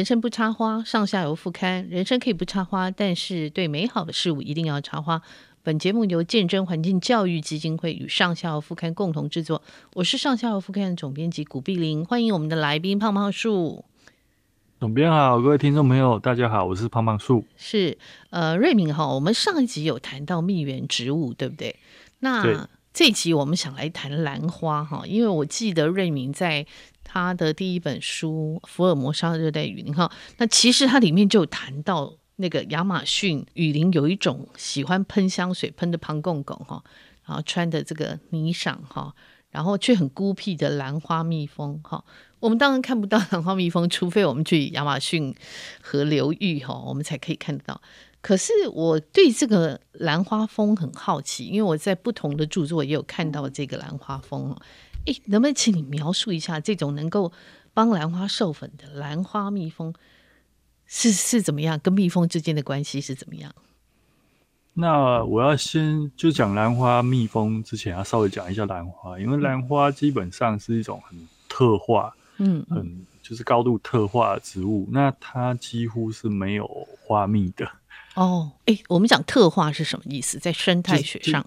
[0.00, 1.86] 人生不插花，上下游副刊。
[1.90, 5.20] 人生可以不插花，但是对美好的事物一定要插花。
[5.62, 9.60] 本节目由见证环境教育基金会与上下游副刊共同制作。
[9.92, 13.84] 我是上下游副刊的总编辑古碧玲，欢迎我们的来宾胖胖树。
[14.78, 17.44] 总编好，各位听众朋友，大家好，我是胖胖树。
[17.58, 17.98] 是
[18.30, 21.76] 呃，瑞敏哈，我们上一集有谈到蜜源植物，对不对？
[22.20, 26.66] 那这一集我们想来谈兰花哈，因为我记得瑞敏在
[27.10, 32.16] 他的第一本书《福尔摩沙热带雨林》哈，那其实它里面就有谈到。
[32.42, 36.82] 那个亚马逊雨林有一种喜欢喷香水喷的胖公公哈，
[37.26, 39.14] 然后穿的这个霓裳哈，
[39.50, 42.02] 然后却很孤僻的兰花蜜蜂哈。
[42.38, 45.34] 我们当然看不到兰花蜜蜂，除非我们去亚马逊
[45.82, 47.78] 河流域哈，我们才可以看得到。
[48.22, 54.56] 可是我对这个兰花蜂很好奇，因为我在不同的著作也有看到这个兰花蜂。
[55.06, 57.32] 诶，能不能请你描述一下这种能够
[57.72, 59.94] 帮兰花授粉的兰花蜜蜂？
[60.86, 61.78] 是是怎么样？
[61.78, 63.54] 跟蜜蜂之间的关系是怎么样？
[64.74, 74.88] 那我要先就讲兰花蜜蜂之前，要稍微讲一下兰花，因为兰花基本上是一种很特化，嗯，很就是高度特化的植物。
[74.90, 76.66] 那它几乎是没有
[77.00, 77.70] 花蜜的。
[78.14, 80.38] 哦，哎、欸，我们讲特化是什么意思？
[80.38, 81.44] 在生态学上，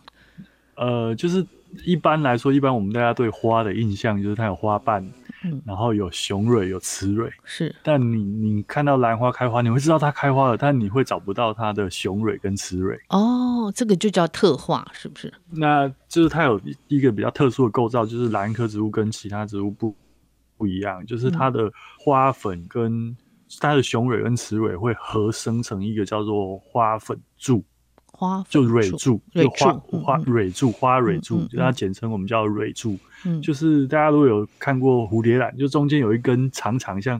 [0.76, 1.46] 呃，就是
[1.86, 5.04] 一般来说，一般我们大家对花的印象就是它有花瓣。
[5.46, 7.76] 嗯，然后有雄蕊，有雌蕊，是。
[7.84, 12.98] 但你你看到兰花开花，你会知道它开花了，但你会找不到它的雄蕊跟雌蕊。
[13.10, 15.34] 哦，这个就叫特化，是不是？
[15.50, 16.58] 那就是它有
[16.88, 19.94] 一个比较特殊的构造，就是兰科植物跟其他植物不
[20.56, 23.14] 不一样，就是它的花粉跟
[23.60, 27.62] 它的雄蕊跟雌蕊会合生成一个叫做花粉柱。
[28.16, 32.98] 花就蕊柱，就花花蕊柱，花蕊柱，就它简称我们叫蕊柱。
[33.26, 37.20] 嗯，就是大家如果有看过蝴蝶兰，就中间有一根长长像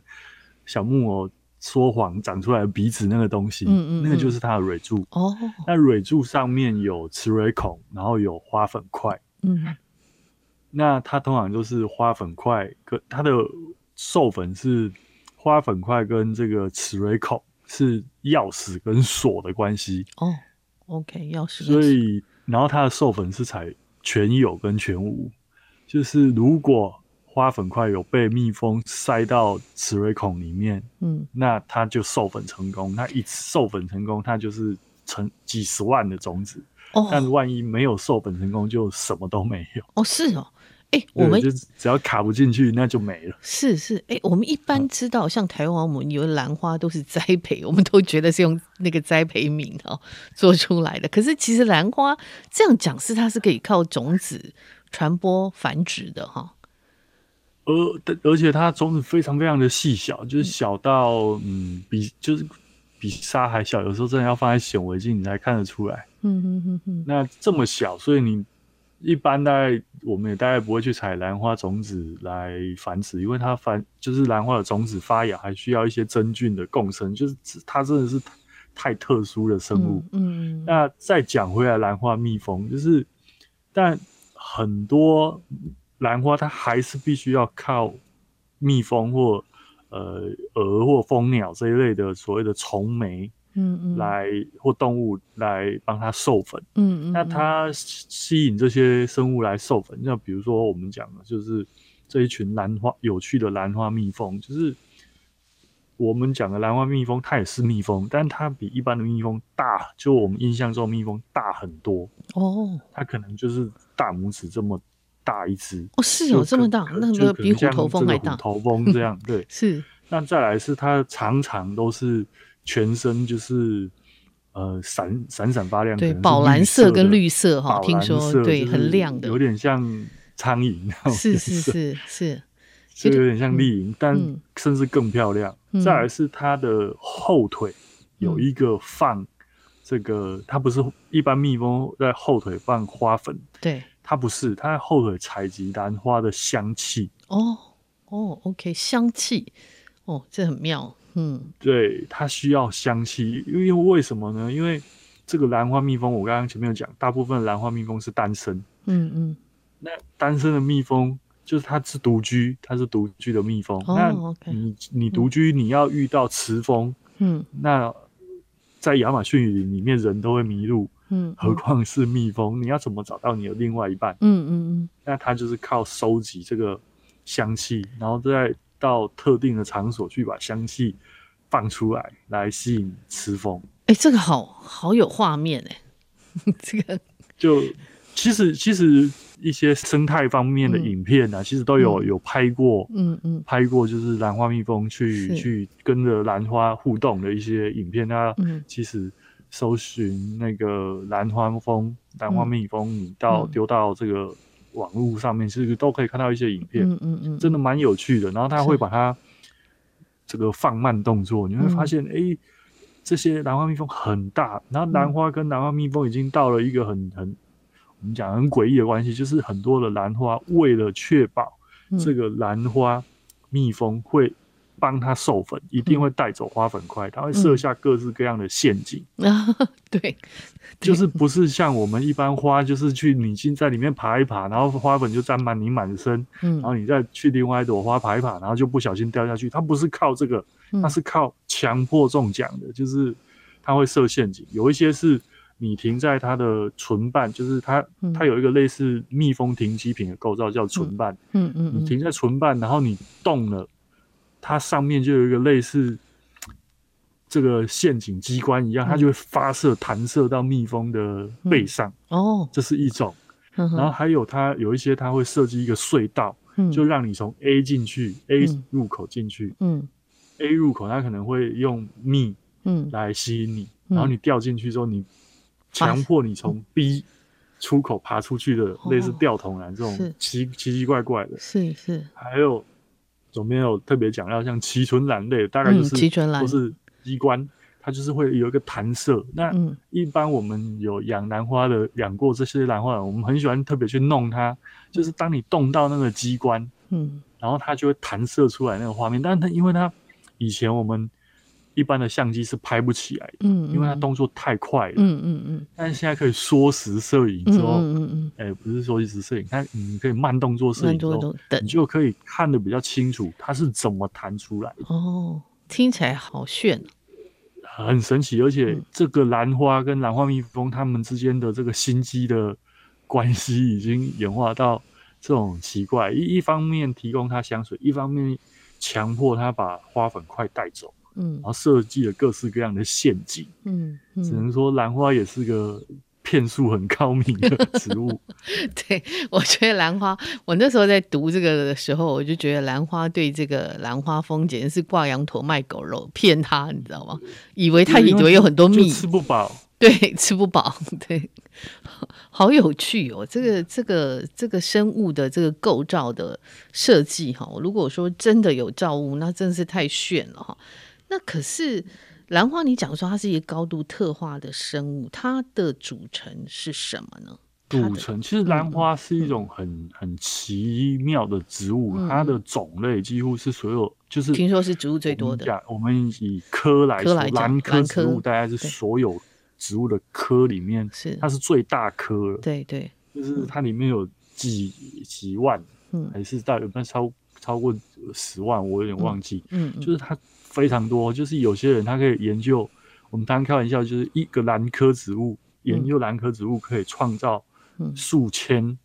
[0.66, 5.04] 小木偶说谎长出来的鼻子那个东西，嗯嗯，嗯，那个就是它的蕊柱。
[5.10, 9.20] 哦，那蕊柱上面有雌蕊孔，然后有花粉块。
[9.42, 9.76] 嗯，
[10.70, 13.32] 那它通常就是花粉块跟它的
[13.96, 14.92] 授粉是
[15.36, 20.06] 花粉块跟这个雌蕊孔是钥匙跟锁的关系。
[20.18, 20.32] 哦。
[20.94, 21.64] OK，要是。
[21.64, 25.30] 所以，然后它的授粉是采全有跟全无，
[25.88, 26.94] 就是如果
[27.26, 32.96] 花粉块有被蜜蜂塞到雌蕊孔里面，嗯，那它就授粉成功。
[32.96, 36.64] 它一次授粉成功，它就是成几十万的种子。
[36.94, 39.84] 哦，但万一没有授粉成功，就什么都没有。
[39.96, 40.46] 哦，是哦。
[40.94, 43.36] 哎、欸，我们就只要卡不进去，那就没了。
[43.42, 50.00] 是是，哎、欸，我们一般知道，像台湾我们以为兰花都是栽培，我们都觉得是用那个栽培皿哦
[50.36, 51.10] 做出来的。
[51.10, 52.16] 可是其实兰花
[52.52, 54.54] 这样讲是它是可以靠种子
[54.92, 56.54] 传播繁殖的哈。
[57.66, 57.74] 而
[58.22, 61.12] 而且它种子非常非常的细小，就是小到
[61.44, 62.46] 嗯，嗯比就是
[63.00, 66.06] 比沙还小，有时候真的要放在显微镜你才看得出来。
[66.22, 67.04] 嗯哼哼哼。
[67.08, 68.46] 那这么小，所以你。
[69.04, 78.20] 一般大概我们也大概不会去采兰花种子来繁殖，因为它繁就是兰花的种子发芽还需要一些真菌的共生，就是它真的是
[78.74, 80.02] 太特殊的生物。
[80.14, 83.06] 嗯，嗯，那再讲回来，兰花蜜蜂就是，
[83.74, 84.00] 但
[84.34, 85.42] 很多
[85.98, 87.94] 兰花它还是必须要靠
[88.58, 89.44] 蜜蜂或
[89.90, 90.24] 呃
[90.56, 93.30] 蛾或蜂鸟这一类的所谓的虫媒。
[93.56, 94.28] 嗯嗯，来
[94.58, 101.66] 或动物来帮它授粉，嗯嗯，那它吸引这些生物来授粉，那比如说我们讲的就是
[102.08, 104.76] 这一群兰花有趣的兰花蜜蜂，就是
[105.98, 112.10] 我们讲的兰花蜜蜂，它也是蜜蜂，但它比一般的蜜蜂大，就我们印象中蜜蜂大很多。
[112.34, 114.82] 哦，它可能就是大拇指这么
[115.24, 122.26] 大一只哦，是哦，这么大，那个比虎头蜂还大，虎头蜂这样对， 是，那再来是它常常都是。
[122.64, 123.90] 全身就是
[124.54, 129.82] 呃闪闪闪发亮，对，宝蓝色跟绿色哈，听说对，很亮的，有点像
[130.36, 132.42] 苍蝇 是是是是，
[132.94, 134.16] 就有点像丽蝇，但
[134.56, 135.56] 甚至更漂亮。
[135.72, 137.74] 嗯、再来是它的后腿
[138.20, 139.26] 有一个放
[139.84, 147.10] 这个，嗯、它不是一般蜜蜂在后腿放花粉，对，它不是，它在后腿采集兰花的香气。
[147.28, 147.58] 哦
[148.06, 149.52] 哦，OK，香气，
[150.06, 150.96] 哦，这很妙。
[151.16, 154.52] 嗯，对，它需要香气，因为为什么呢？
[154.52, 154.82] 因为
[155.26, 158.56] 这个兰花蜜蜂，我刚刚前面有讲，大部分兰花蜜蜂是单身。
[158.86, 159.38] 嗯嗯，
[159.80, 163.78] 那单身的蜜蜂就是它是独居，它是独居的蜜蜂。
[163.88, 164.12] 哦、那
[164.52, 167.94] 你 okay, 你独居，你要遇到雌蜂，嗯，那
[168.80, 174.18] 在亚马逊雨林里面人都会迷路，嗯，何况是蜜蜂，你要怎么找到你的另外一半？
[174.22, 176.80] 嗯嗯嗯，那它就是靠收集这个
[177.24, 178.54] 香气，然后再。
[178.84, 180.94] 到特定的场所去把香气
[181.50, 183.62] 放出来，来吸引雌蜂。
[183.86, 185.78] 哎、欸，这个好好有画面哎，
[186.60, 187.00] 这个。
[187.38, 187.64] 就
[188.14, 189.10] 其实其实
[189.40, 198.06] 一些生态方面的影片呢、啊，嗯、其实都有有拍过，嗯嗯，嗯拍过就是兰花蜜蜂去去跟着兰花互动的一些影片。
[198.06, 198.36] 那
[198.68, 199.10] 其实
[199.50, 204.34] 搜寻那个兰花蜂、兰花蜜蜂，你到丢到这个
[204.74, 208.32] 网络上面，其实都可以看到一些影片，嗯嗯嗯，真的蛮有趣的。
[208.32, 209.16] 然后他会把它
[210.28, 212.38] 这个放慢动作，你会发现，哎、欸。
[213.06, 217.36] 这些兰花蜜蜂很大，然后兰花跟兰花蜜蜂已经到了一个很很
[218.00, 221.52] 我们讲很诡异的关系，就是很多的兰花为了确保
[222.00, 223.04] 这个兰花
[223.50, 224.32] 蜜蜂会
[224.84, 229.02] 帮它授粉，一定会带走花粉块，它会设下各式各样的陷阱。
[229.24, 229.48] 啊
[229.90, 230.18] 对，
[230.82, 239.50] 就是不是像我们一般花，就是去你先在里面爬一爬，然后花粉就沾满你满身，然后你再去另外一朵花爬一爬，然后就不小心掉下去。
[239.50, 240.44] 它不是靠这个。
[240.82, 243.14] 它是靠强迫中奖的，就是
[243.62, 244.44] 它会设陷阱。
[244.50, 245.22] 有一些是
[245.60, 251.16] 你停在它的唇瓣，就是它它有一个类似蜜蜂停机坪的构造，叫唇瓣。
[251.34, 253.68] 嗯嗯，你停在唇瓣，然后你动了，
[254.46, 255.98] 它上面就有一个类似
[257.30, 261.92] 这个陷阱机关一样，它就会发射弹射到蜜蜂的背上。
[262.10, 263.16] 哦，这是一种。
[263.56, 266.36] 然后还有它有一些，它会设计一个隧道，
[266.72, 269.56] 就让你从 A 进去，A 入口进去。
[269.62, 269.88] 嗯。
[270.40, 272.36] A 入口，它可能会用蜜，
[272.66, 275.06] 嗯，来吸引你，嗯、然后你掉进去之后，你
[275.72, 277.06] 强迫你从 B
[277.60, 282.06] 出口爬出去的，类似吊桶篮这种奇奇奇怪怪的，是是。
[282.14, 282.66] 还有
[283.34, 286.10] 左边有特别讲到像脐唇兰类，大概就是
[286.40, 286.72] 都是
[287.04, 287.46] 机关，
[287.82, 289.26] 它就是会有一个弹射。
[289.34, 289.52] 那
[289.90, 294.56] 一般我们有养兰花的，养过这些兰花，我们很喜欢特别去弄它，
[294.92, 299.92] 就是当你动到那个机关，嗯，然后它就会弹射出来那个画面，但是它因为它
[300.38, 301.10] 以前我们
[301.76, 305.68] 一般的相机是拍不起来的，嗯，因为它动作太快了，嗯嗯嗯。
[305.76, 314.86] 但是现在可以缩时摄影之后，嗯嗯哎，不是缩时摄影，它你可以慢动作摄影之后，你就可以看得比较清楚，它是怎么弹出来的。
[314.88, 316.84] 哦，听起来好炫，
[317.78, 318.42] 很神奇。
[318.42, 322.56] 而且这个兰花跟兰花蜜蜂它们之间的这个心机的
[323.08, 324.82] 关系，已经演化到
[325.20, 326.12] 这种奇怪。
[326.12, 328.38] 一一方面提供它香水，一方面。
[328.80, 335.82] 强迫它把花粉块带走，嗯，然后设计了各式各样的陷阱，嗯，嗯，只能说兰花也是个
[336.22, 337.50] 骗术很高明的
[337.80, 338.20] 植物。
[338.76, 347.20] 对，我觉得兰花，我那时候在读这个的时候，我就觉得兰花对这个兰花蜂简直是挂羊头卖狗肉，骗他，你知道吗？
[347.56, 349.52] 以为他以为有很多蜜，吃不饱。
[349.80, 351.30] 对，吃不饱，对，
[352.30, 353.26] 好有趣哦！
[353.30, 356.40] 这个、这个、这个生物的这个构造的
[356.72, 360.58] 设计，哈，如果说真的有造物，那真是太炫了哈。
[361.10, 361.84] 那可是
[362.28, 367.38] 兰花，你讲说它是一个高度特化的生物，它的组成是什么呢？
[367.70, 375.64] 组成其实兰花是一种很、嗯、很奇妙的植物，嗯、它的种类几乎是所有，就是听说是植物最多的。
[375.68, 379.22] 我们以科来说，兰科植物大概是所有。
[379.56, 384.68] 植物的科里面，是它是最大科，对对，就是它里面有几
[385.06, 387.74] 几万，嗯，还是大有没有超超过
[388.14, 390.18] 十万，我有点忘记，嗯，就是它
[390.54, 392.70] 非常多，就是有些人他可以研究，
[393.10, 397.44] 我们当开玩笑，就是一个兰科植物研究兰科植物可以创造
[397.96, 398.78] 数千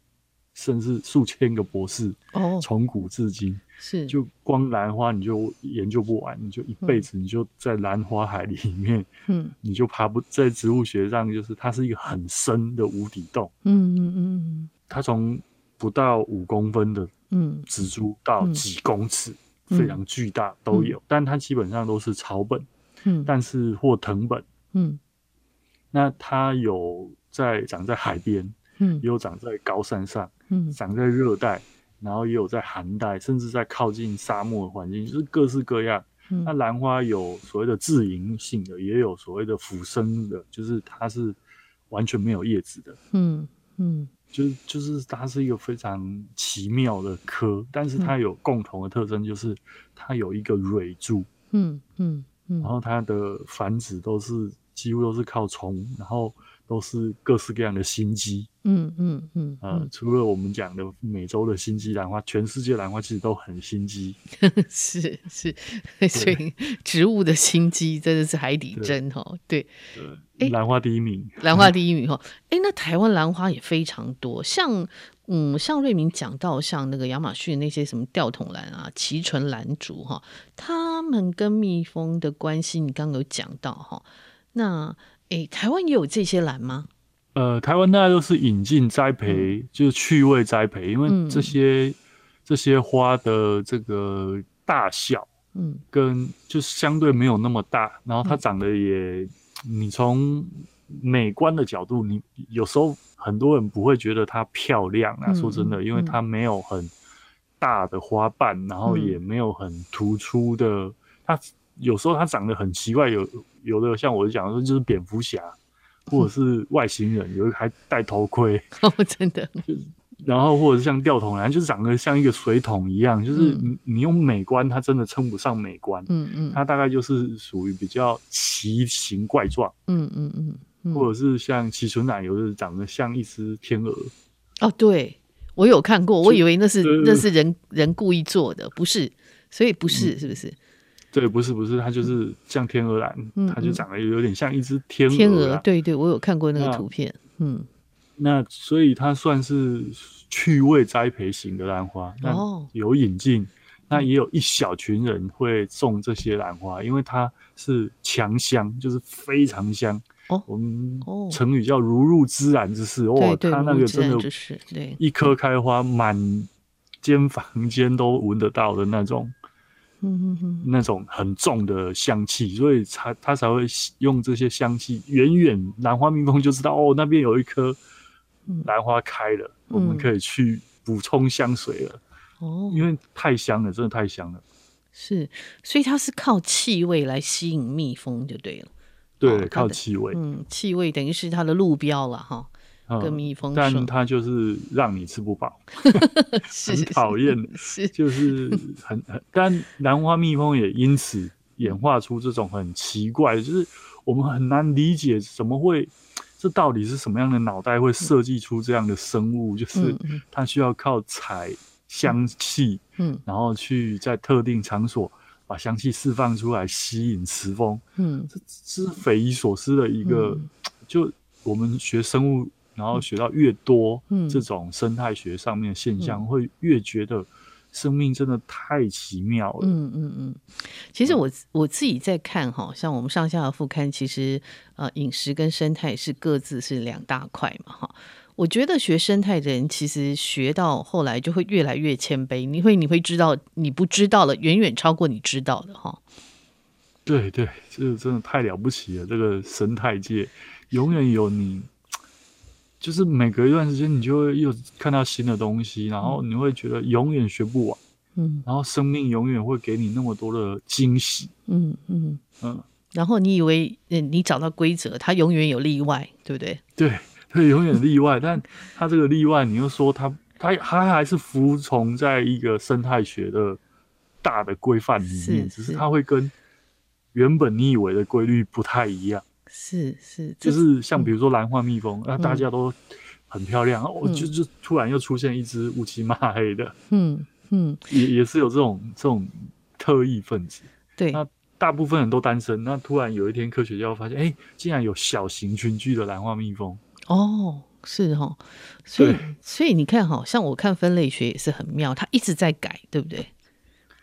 [0.55, 3.55] 甚至数千个博士，哦，从古至今。
[3.81, 15.39] 是，就光兰花你就研究不完，你就一辈子你就在兰花海里面，嗯， 你就爬不在植物学上，就是它是一个很深的无底洞，嗯嗯嗯，它从
[15.77, 17.63] 不到五公分的嗯。
[17.67, 19.33] 植株到几公尺，
[19.69, 22.67] 非常巨大都有，但它基本上都是草本，
[23.05, 24.99] 嗯，但是或藤本，嗯，
[25.91, 31.61] 那它有在长在海边，嗯，也有长在高山上，嗯，长在热带。
[32.01, 36.01] 然后也有在寒带，甚至在靠近沙漠的环境，就是各式各样。
[36.31, 41.35] 嗯、那兰花有所谓的自营性的，也有所谓的腐生的，就是它是
[41.89, 42.97] 完全没有叶子的。
[43.15, 43.49] 嗯
[44.31, 49.57] 就是就是它是一个非常奇妙的科，但是它有共同的特征，就是
[49.95, 51.25] 它有一个蕊柱。
[51.51, 56.35] 嗯嗯然后它的繁殖都是几乎都是靠虫，然后
[56.67, 58.47] 都是各式各样的心机。
[58.65, 59.58] 嗯嗯嗯。
[59.89, 64.15] 呃，除了我们讲的美洲的心机兰花，全世界兰花其实都很心机。
[64.69, 65.55] 是是，
[66.09, 66.55] 所以
[66.85, 69.39] 植物的心机真的是海底针哦。
[69.47, 69.67] 对
[70.39, 72.21] 对，兰花第一名，兰花第一名哈。
[72.51, 74.87] 哎，那台湾兰花也非常多，像。
[75.31, 80.23] 嗯，像瑞明讲到，像那个亚马逊那些什么吊桶兰啊、奇唇兰竹哈，
[80.57, 84.03] 他们跟蜜蜂的关系，你刚刚有讲到哈。
[84.55, 84.97] 那
[85.29, 86.87] 诶，台湾也有这些兰吗？
[87.39, 91.95] 呃，台湾大家都是引进栽培，嗯、就是趣味栽培，因为这些、嗯、
[92.43, 99.29] 这些花的这个大小，嗯，跟就是相对没有那么大，然后它长得也，嗯、
[99.69, 100.45] 你从
[101.01, 102.97] 美观的角度，你有时候。
[103.21, 106.89] 很多人不会觉得它漂亮啊，嗯、说真的，因为它没有很
[107.59, 110.67] 大的花瓣，嗯、然后也没有很突出的。
[110.85, 110.95] 嗯、
[111.27, 111.41] 它
[111.81, 113.29] 有时候它长得很奇怪，有
[113.65, 115.43] 有的像我讲的说就是蝙蝠侠，
[116.17, 119.49] 或者是外星人，有的还戴头盔， 哦，真的。
[120.25, 126.05] 然后或者是像吊桶兰，就是长得像一个水桶一样，就是你你用美观，它真的称不上美观。
[126.09, 129.73] 嗯嗯，它大概就是属于比较奇形怪状。
[129.87, 130.59] 嗯嗯嗯。
[130.95, 133.95] 或者是像奇唇兰，有的长得像一只天鹅。
[134.61, 135.17] 哦，对，
[135.55, 139.11] 我有看过，我以为那是那是人人故意做的，不是，
[139.51, 140.53] 所以不是，是不是？
[141.19, 145.17] 对，不是，不是，它就是像天鹅兰，它就长得有点像一只天鹅。
[145.17, 147.13] 天鹅，对对，我有看过那个图片。
[147.39, 147.65] 嗯，
[148.17, 149.85] 那所以它算是
[150.31, 152.33] 趣味栽培型的兰花，那，
[152.73, 153.47] 有引进，
[153.89, 160.01] 那也有一小群人会种这些兰花，因为它是强香，就是非常香。
[160.29, 161.01] 哦，我们
[161.33, 164.19] 成语叫如入芝兰之室哇，它那个真的，
[164.71, 166.47] 对，一棵开花，满
[167.01, 169.33] 间房间都闻得到的那种，
[170.01, 173.67] 嗯嗯嗯，那种很重的香气，所以才它才会
[173.99, 177.75] 用这些香气，远远兰花蜜蜂就知道哦，那边有一颗
[178.65, 182.01] 兰花开了，我们可以去补充香水了。
[182.39, 184.41] 哦，因为太香了，真的太香了。
[184.93, 185.29] 是，
[185.63, 188.69] 所以它是靠气味来吸引蜜蜂就对了。
[189.19, 190.13] 对，靠气味。
[190.17, 192.49] 嗯，气味等于是它的路标了哈。
[193.03, 195.61] 跟蜜蜂，但它就是让你吃不饱，
[196.67, 197.37] 很讨厌。
[197.55, 198.49] 是，就是
[198.83, 199.23] 很很。
[199.31, 203.67] 但兰花蜜蜂也因此演化出这种很奇怪，就是
[204.05, 205.89] 我们很难理解怎么会，
[206.39, 209.57] 这到底是什么样的脑袋会设计出这样的生物？
[209.57, 209.95] 就是
[210.31, 211.51] 它需要靠采
[211.89, 215.11] 香气，嗯，然后去在特定场所。
[215.47, 217.81] 把香气释放出来，吸引雌蜂。
[217.97, 220.37] 嗯，这是匪夷所思的一个。
[220.39, 220.51] 嗯、
[220.87, 221.11] 就
[221.43, 222.47] 我们学生物，
[222.79, 227.27] 然后学到越多，嗯，这种生态学上面的现象，嗯、会越觉得
[227.73, 229.59] 生命真的太奇妙了。
[229.63, 230.35] 嗯嗯嗯。
[230.93, 234.41] 其实我我自己在看哈，像我们上下的副刊，其实
[234.77, 237.95] 呃，饮食跟生态是各自是两大块嘛，哈。
[238.37, 242.47] 我觉得学生态的人，其实学到后来就会越来越谦卑。
[242.47, 245.99] 你会你会知道你不知道了，远远超过你知道的哈。
[247.05, 249.07] 对对，这个真的太了不起了。
[249.07, 250.29] 这个生态界
[250.69, 251.61] 永远有你，
[252.79, 257.79] 就是每隔一段时间你就会又看到新的东西，然后你会觉得永远学不完。
[258.17, 261.29] 嗯，然后生命永远会给你那么多的惊喜。
[261.47, 262.61] 嗯嗯嗯。
[262.93, 266.59] 然后你以为你找到规则，它永远有例外，对不对？
[266.75, 266.93] 对。
[267.31, 268.43] 它永远例外，但
[268.75, 273.55] 它这个例外，你又说它，它它还是服从在一个生态学的
[274.23, 276.33] 大的规范里面，是是只是它会跟
[277.13, 279.23] 原本你以为的规律不太一样。
[279.51, 282.73] 是是，就是像比如说兰花蜜蜂，那、嗯、大家都
[283.27, 289.27] 很漂亮，我、嗯、就就突然又出现一只乌漆嘛黑的，嗯嗯，也也是有这种这种
[289.79, 290.63] 特异分子。
[290.97, 291.27] 对，那
[291.57, 296.77] 大部分人都单身，那突然有一天科学家发现，哎、欸，竟然有小型群居的兰花蜜蜂。
[297.07, 298.37] 哦，是哈，
[298.85, 303.27] 所以所以你看哈，像我看分类学也是很妙，它一直在改，对不对？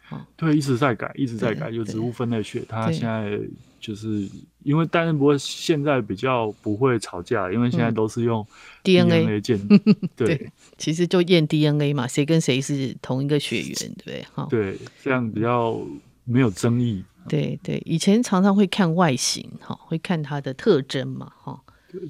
[0.10, 1.72] 哦，对，一直在改，一直在改。
[1.72, 3.40] 就植物分类学，它现在
[3.80, 4.30] 就是
[4.64, 8.46] 因为，但是不过现在比较不会吵架，因为现在都是用
[8.84, 9.60] DNA 鉴，
[10.16, 14.26] 对，对，其实就验 DNA 嘛，谁跟谁是同一个血缘，对不对？
[14.34, 15.80] 哈，对，这样比较
[16.24, 17.04] 没有争议。
[17.28, 21.60] 对对，以前常常会看外形，哈，会看它的特征嘛，哈。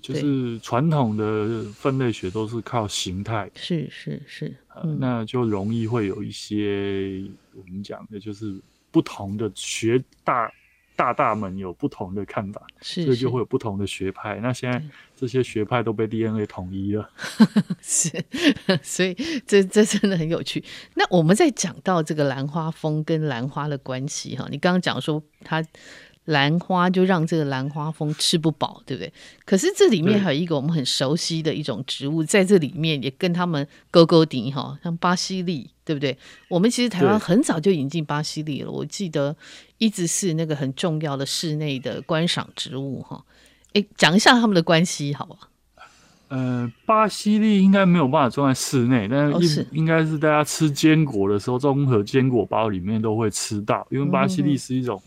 [0.01, 7.23] 就是传统的分类学都是靠形态，是是是，呃，那就容易会有一些
[7.53, 8.59] 我们讲的，就是
[8.91, 10.51] 不同的学大
[10.95, 14.39] 大大们有不同的看法，是是，所以就会有不同的学派。
[14.41, 14.81] 那现在
[15.15, 17.09] 这些学派都被 DNA 统一了，
[17.81, 18.09] 是，
[18.81, 19.13] 所以
[19.45, 20.63] 这这真的很有趣。
[20.93, 25.63] 那我们在讲到这个兰花蜂跟兰花的关系哈，你刚刚讲说它。
[26.25, 29.13] 兰花就让这个兰花蜂吃不饱，对不对？
[29.45, 36.17] 可是这里面还有一个我们很熟悉的一种植物，在这里面也跟他们勾勾顶哈，像巴西利，对不对？
[36.49, 39.35] 我们其实台湾很早就引进巴西利了，我记得
[39.77, 43.23] 一直是那个很重要的室内的观赏植物哈。
[43.73, 45.37] 哎，讲一下他们的关系好吧？
[46.29, 54.99] 呃，巴西利应该没有办法种在室内，但是应应该是大家吃坚果的时候，综合坚果包里面都会吃到，因为巴西利是一种。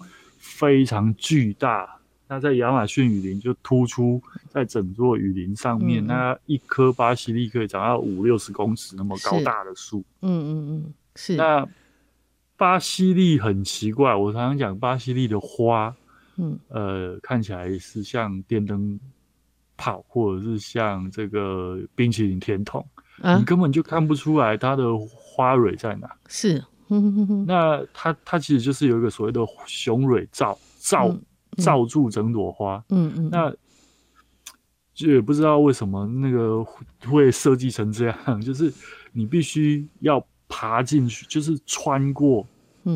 [0.59, 10.05] 非常巨大，那在亚马逊雨林就突出在整座雨林上面，嗯、那一棵巴西利可以长到五六十公尺那么高大的树。
[10.23, 11.37] 嗯嗯嗯，是。
[11.37, 11.65] 那
[12.57, 15.95] 巴西利很奇怪，我常常讲巴西利的花，
[16.39, 18.99] 嗯呃，看起来是像电灯
[19.77, 22.85] 泡，或者是像这个冰淇淋甜筒，
[23.23, 26.11] 啊、你根本就看不出来它的花蕊在哪。
[26.27, 26.61] 是。
[27.47, 31.15] 那它它其实就是有一个所谓的雄蕊罩罩
[31.57, 33.55] 罩住整朵花，嗯嗯，那
[34.95, 36.65] 就也不知道为什么那个
[37.09, 38.73] 会设计成这样，就是
[39.13, 42.47] 你必须要爬进去，就是穿过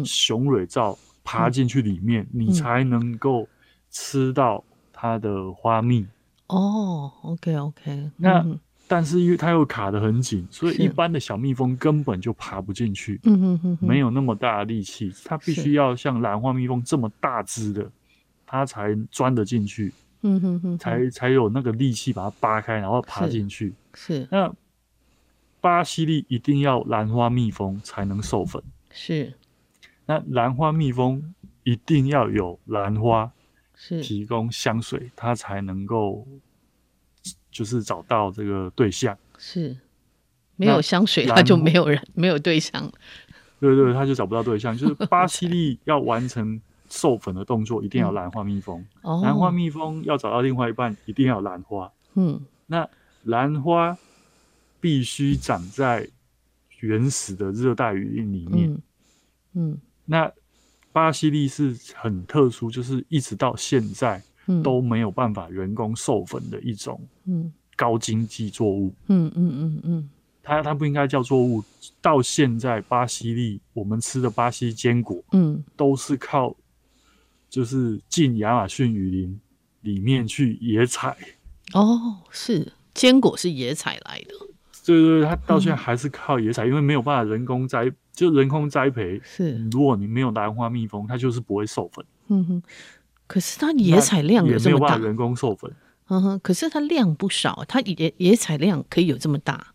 [0.04, 3.46] 雄蕊罩爬进去里面，你才能够
[3.90, 6.06] 吃到它的花蜜。
[6.48, 8.44] 哦，OK OK，那。
[8.92, 13.18] 但是因为它又卡得很紧，所以一般的小蜜蜂根本就爬不进去。
[13.24, 17.90] 嗯哼哼，没有那么大的力气，它必须要像兰花蜜蜂这么大只的，
[18.44, 19.94] 它才钻得进去。
[20.20, 23.72] 嗯哼哼，才才有那个力气把它扒开，然后爬进去。
[23.94, 24.54] 是，是那
[25.62, 28.62] 巴西利一定要兰花蜜蜂才能授粉。
[28.90, 29.32] 是，
[30.04, 33.32] 那兰花蜜蜂一定要有兰花
[33.74, 36.26] 是提供香水，它才能够。
[37.52, 39.76] 就是找到这个对象，是
[40.56, 42.90] 没有香水，他就没有人，没有对象。
[43.60, 44.76] 对对，他就找不到对象。
[44.76, 48.84] 就是 巴西利要完成授粉的动作，一定要兰花蜜蜂。
[49.02, 51.92] 兰、嗯、花蜜蜂要找到另外一半，一定要兰花。
[52.14, 52.88] 嗯，那
[53.22, 53.96] 兰花
[54.80, 56.08] 必须长在
[56.80, 58.72] 原始的热带雨林里面。
[58.72, 58.82] 嗯，
[59.54, 60.32] 嗯，那
[60.90, 64.22] 巴西利是很特殊，就是一直到现在。
[64.62, 67.00] 都没有办法人工授粉的一种
[67.76, 68.94] 高经济作物。
[69.06, 70.10] 嗯嗯嗯嗯，
[70.42, 71.62] 它它不应该叫作物。
[72.00, 76.54] 到现在，巴西利我们吃的巴西坚果，嗯，都是靠
[77.48, 79.40] 就是进亚马逊雨林
[79.82, 81.16] 里面去野采。
[81.72, 84.34] 哦，是坚果是野采来的。
[84.84, 89.20] 对对对，它到现在还是靠野采，因为没有办法人工栽，就人工栽培。
[89.22, 92.04] 是，如果你没有兰花蜜蜂，它就是不会授粉。
[92.28, 92.62] 嗯哼。
[93.32, 95.72] 可是它野采量有这么大，人工授粉。
[96.08, 99.68] 嗯哼，可是它量不少，它野野采量可以有这么大。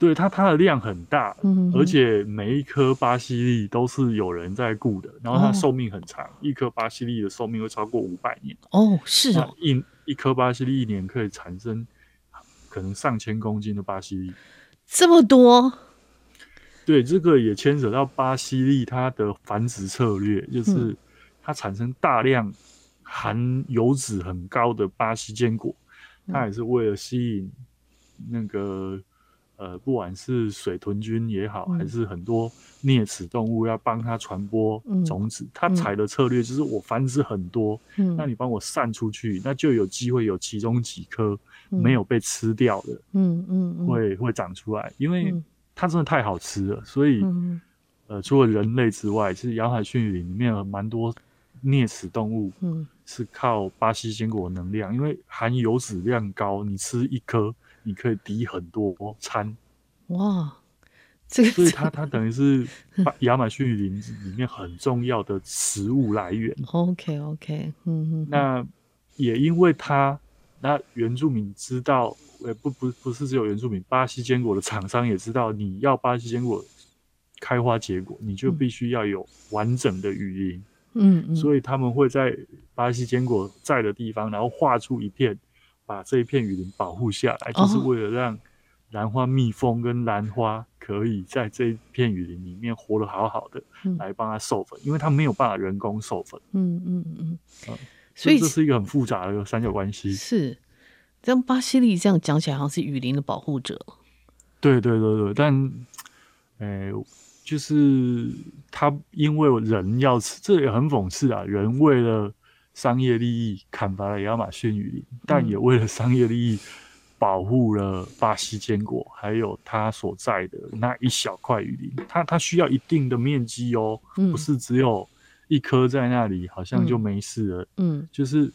[0.00, 8.56] 对它，它的量很大，嗯，而且每一颗巴西利都是有人在顾的，然后它寿命很长，哦、一颗巴西利的寿命会超过五百年。
[8.72, 11.86] 哦，是哦，一一颗巴西利一年可以产生
[12.68, 14.32] 可能上千公斤的巴西利，
[14.88, 15.72] 这么多。
[16.84, 20.96] 对，这个也牵扯到巴西利它的繁殖策略，就是
[21.40, 22.52] 它产生大量。
[23.10, 25.74] 含油脂很高的巴西坚果，
[26.26, 27.50] 它也是为了吸引
[28.28, 29.00] 那个
[29.56, 32.48] 呃，不管是水豚菌也好，嗯、还是很多
[32.84, 41.36] 啮齿动物要帮它传播种子，它采的策略就是我繁殖很多，嗯、那你帮我散出去，那就有机会有其中几颗
[41.70, 43.86] 没有被吃掉的，嗯嗯，嗯。
[43.86, 45.34] 会会长出来，因为
[45.74, 47.24] 它真的太好吃了，所以
[48.06, 51.12] 呃，除了人类之外，其实亚马逊里面有蛮多
[51.64, 52.86] 啮齿动物，嗯。
[53.10, 59.56] 是靠巴西坚果能量，因为含油脂量高，你吃一颗，你可以抵很多餐。
[60.08, 60.54] 哇，
[61.26, 62.68] 这个，所以它它等于是
[63.20, 66.54] 亚马逊雨林里面很重要的食物来源。
[66.66, 68.26] OK OK，嗯嗯。
[68.28, 68.66] 那
[69.16, 70.20] 也因为它，
[70.60, 76.62] 那原住民知道，呃，不不不是只有原住民，巴西坚果的厂商也知道，你要巴西坚果
[77.40, 80.64] 开花结果，你就必须要有完整的雨林。
[80.98, 82.36] 嗯，嗯，所以他们会在
[82.74, 85.38] 巴西坚果在的地方，然后画出一片，
[85.86, 88.38] 把这一片雨林保护下来，就是为了让
[88.90, 93.62] 兰花蜜蜂跟兰花可以在这一片雨林里面活得好好的，
[93.98, 96.40] 来帮它授粉，因为它没有办法人工授粉。
[96.52, 97.38] 嗯嗯嗯，
[98.14, 100.12] 所以这是一个很复杂的三角关系。
[100.12, 100.56] 是，
[101.22, 103.78] 这样巴西利这样讲起来，好像是雨林的保护者。
[104.60, 105.72] 对对对对，但，
[106.58, 106.92] 欸
[107.48, 108.28] 就是
[108.70, 111.42] 他因为人要吃，这也很讽刺啊！
[111.44, 112.30] 人为了
[112.74, 116.58] 商业利益砍伐了亚马逊雨林，但也为了商业利益
[117.18, 122.04] 保护了巴西坚果，还有他所在的那一小块雨林。
[122.06, 125.08] 它它需要一定的面积哦，不是只有
[125.46, 127.68] 一颗在那里，好像就没事了。
[127.78, 128.52] 嗯，就是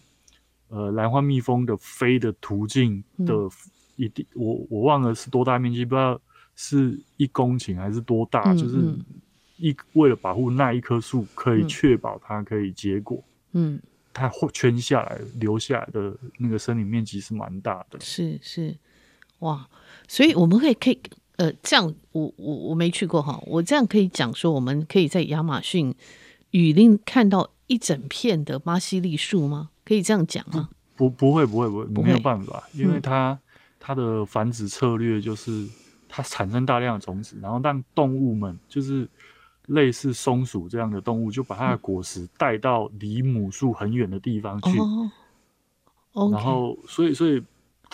[0.68, 3.34] 呃，兰花蜜蜂的飞的途径的
[3.96, 6.22] 一定，嗯、我我忘了是多大面积，不知道
[6.56, 8.96] 是一公顷还是多大，嗯、就是
[9.58, 13.24] 一为了保护那一棵树，可以确保它可以结果。
[13.54, 13.80] 嗯，
[14.14, 18.00] 它圈下来留下来的那个森林面积是蛮大的。
[18.00, 18.76] 是是，
[19.40, 19.68] 哇，
[20.08, 21.00] 所以我们可以可以。
[21.38, 25.94] 呃，这样我我我没去过哈，我这样可以讲说，我们可以在亚马逊
[26.52, 29.72] 雨林看到一整片的巴西栗树吗？
[29.84, 30.70] 可以这样讲吗？
[30.96, 33.40] 不，不会，不会，不会，没有办法，因为它、嗯、
[33.80, 35.68] 它的繁殖策略就是
[36.16, 39.10] 它产生大量的种子，然后让动物们就是
[39.66, 45.10] 类似松鼠这样的动物，就把它的果实带到离母树很远的地方去，哦
[46.14, 47.44] okay、然后所以所以。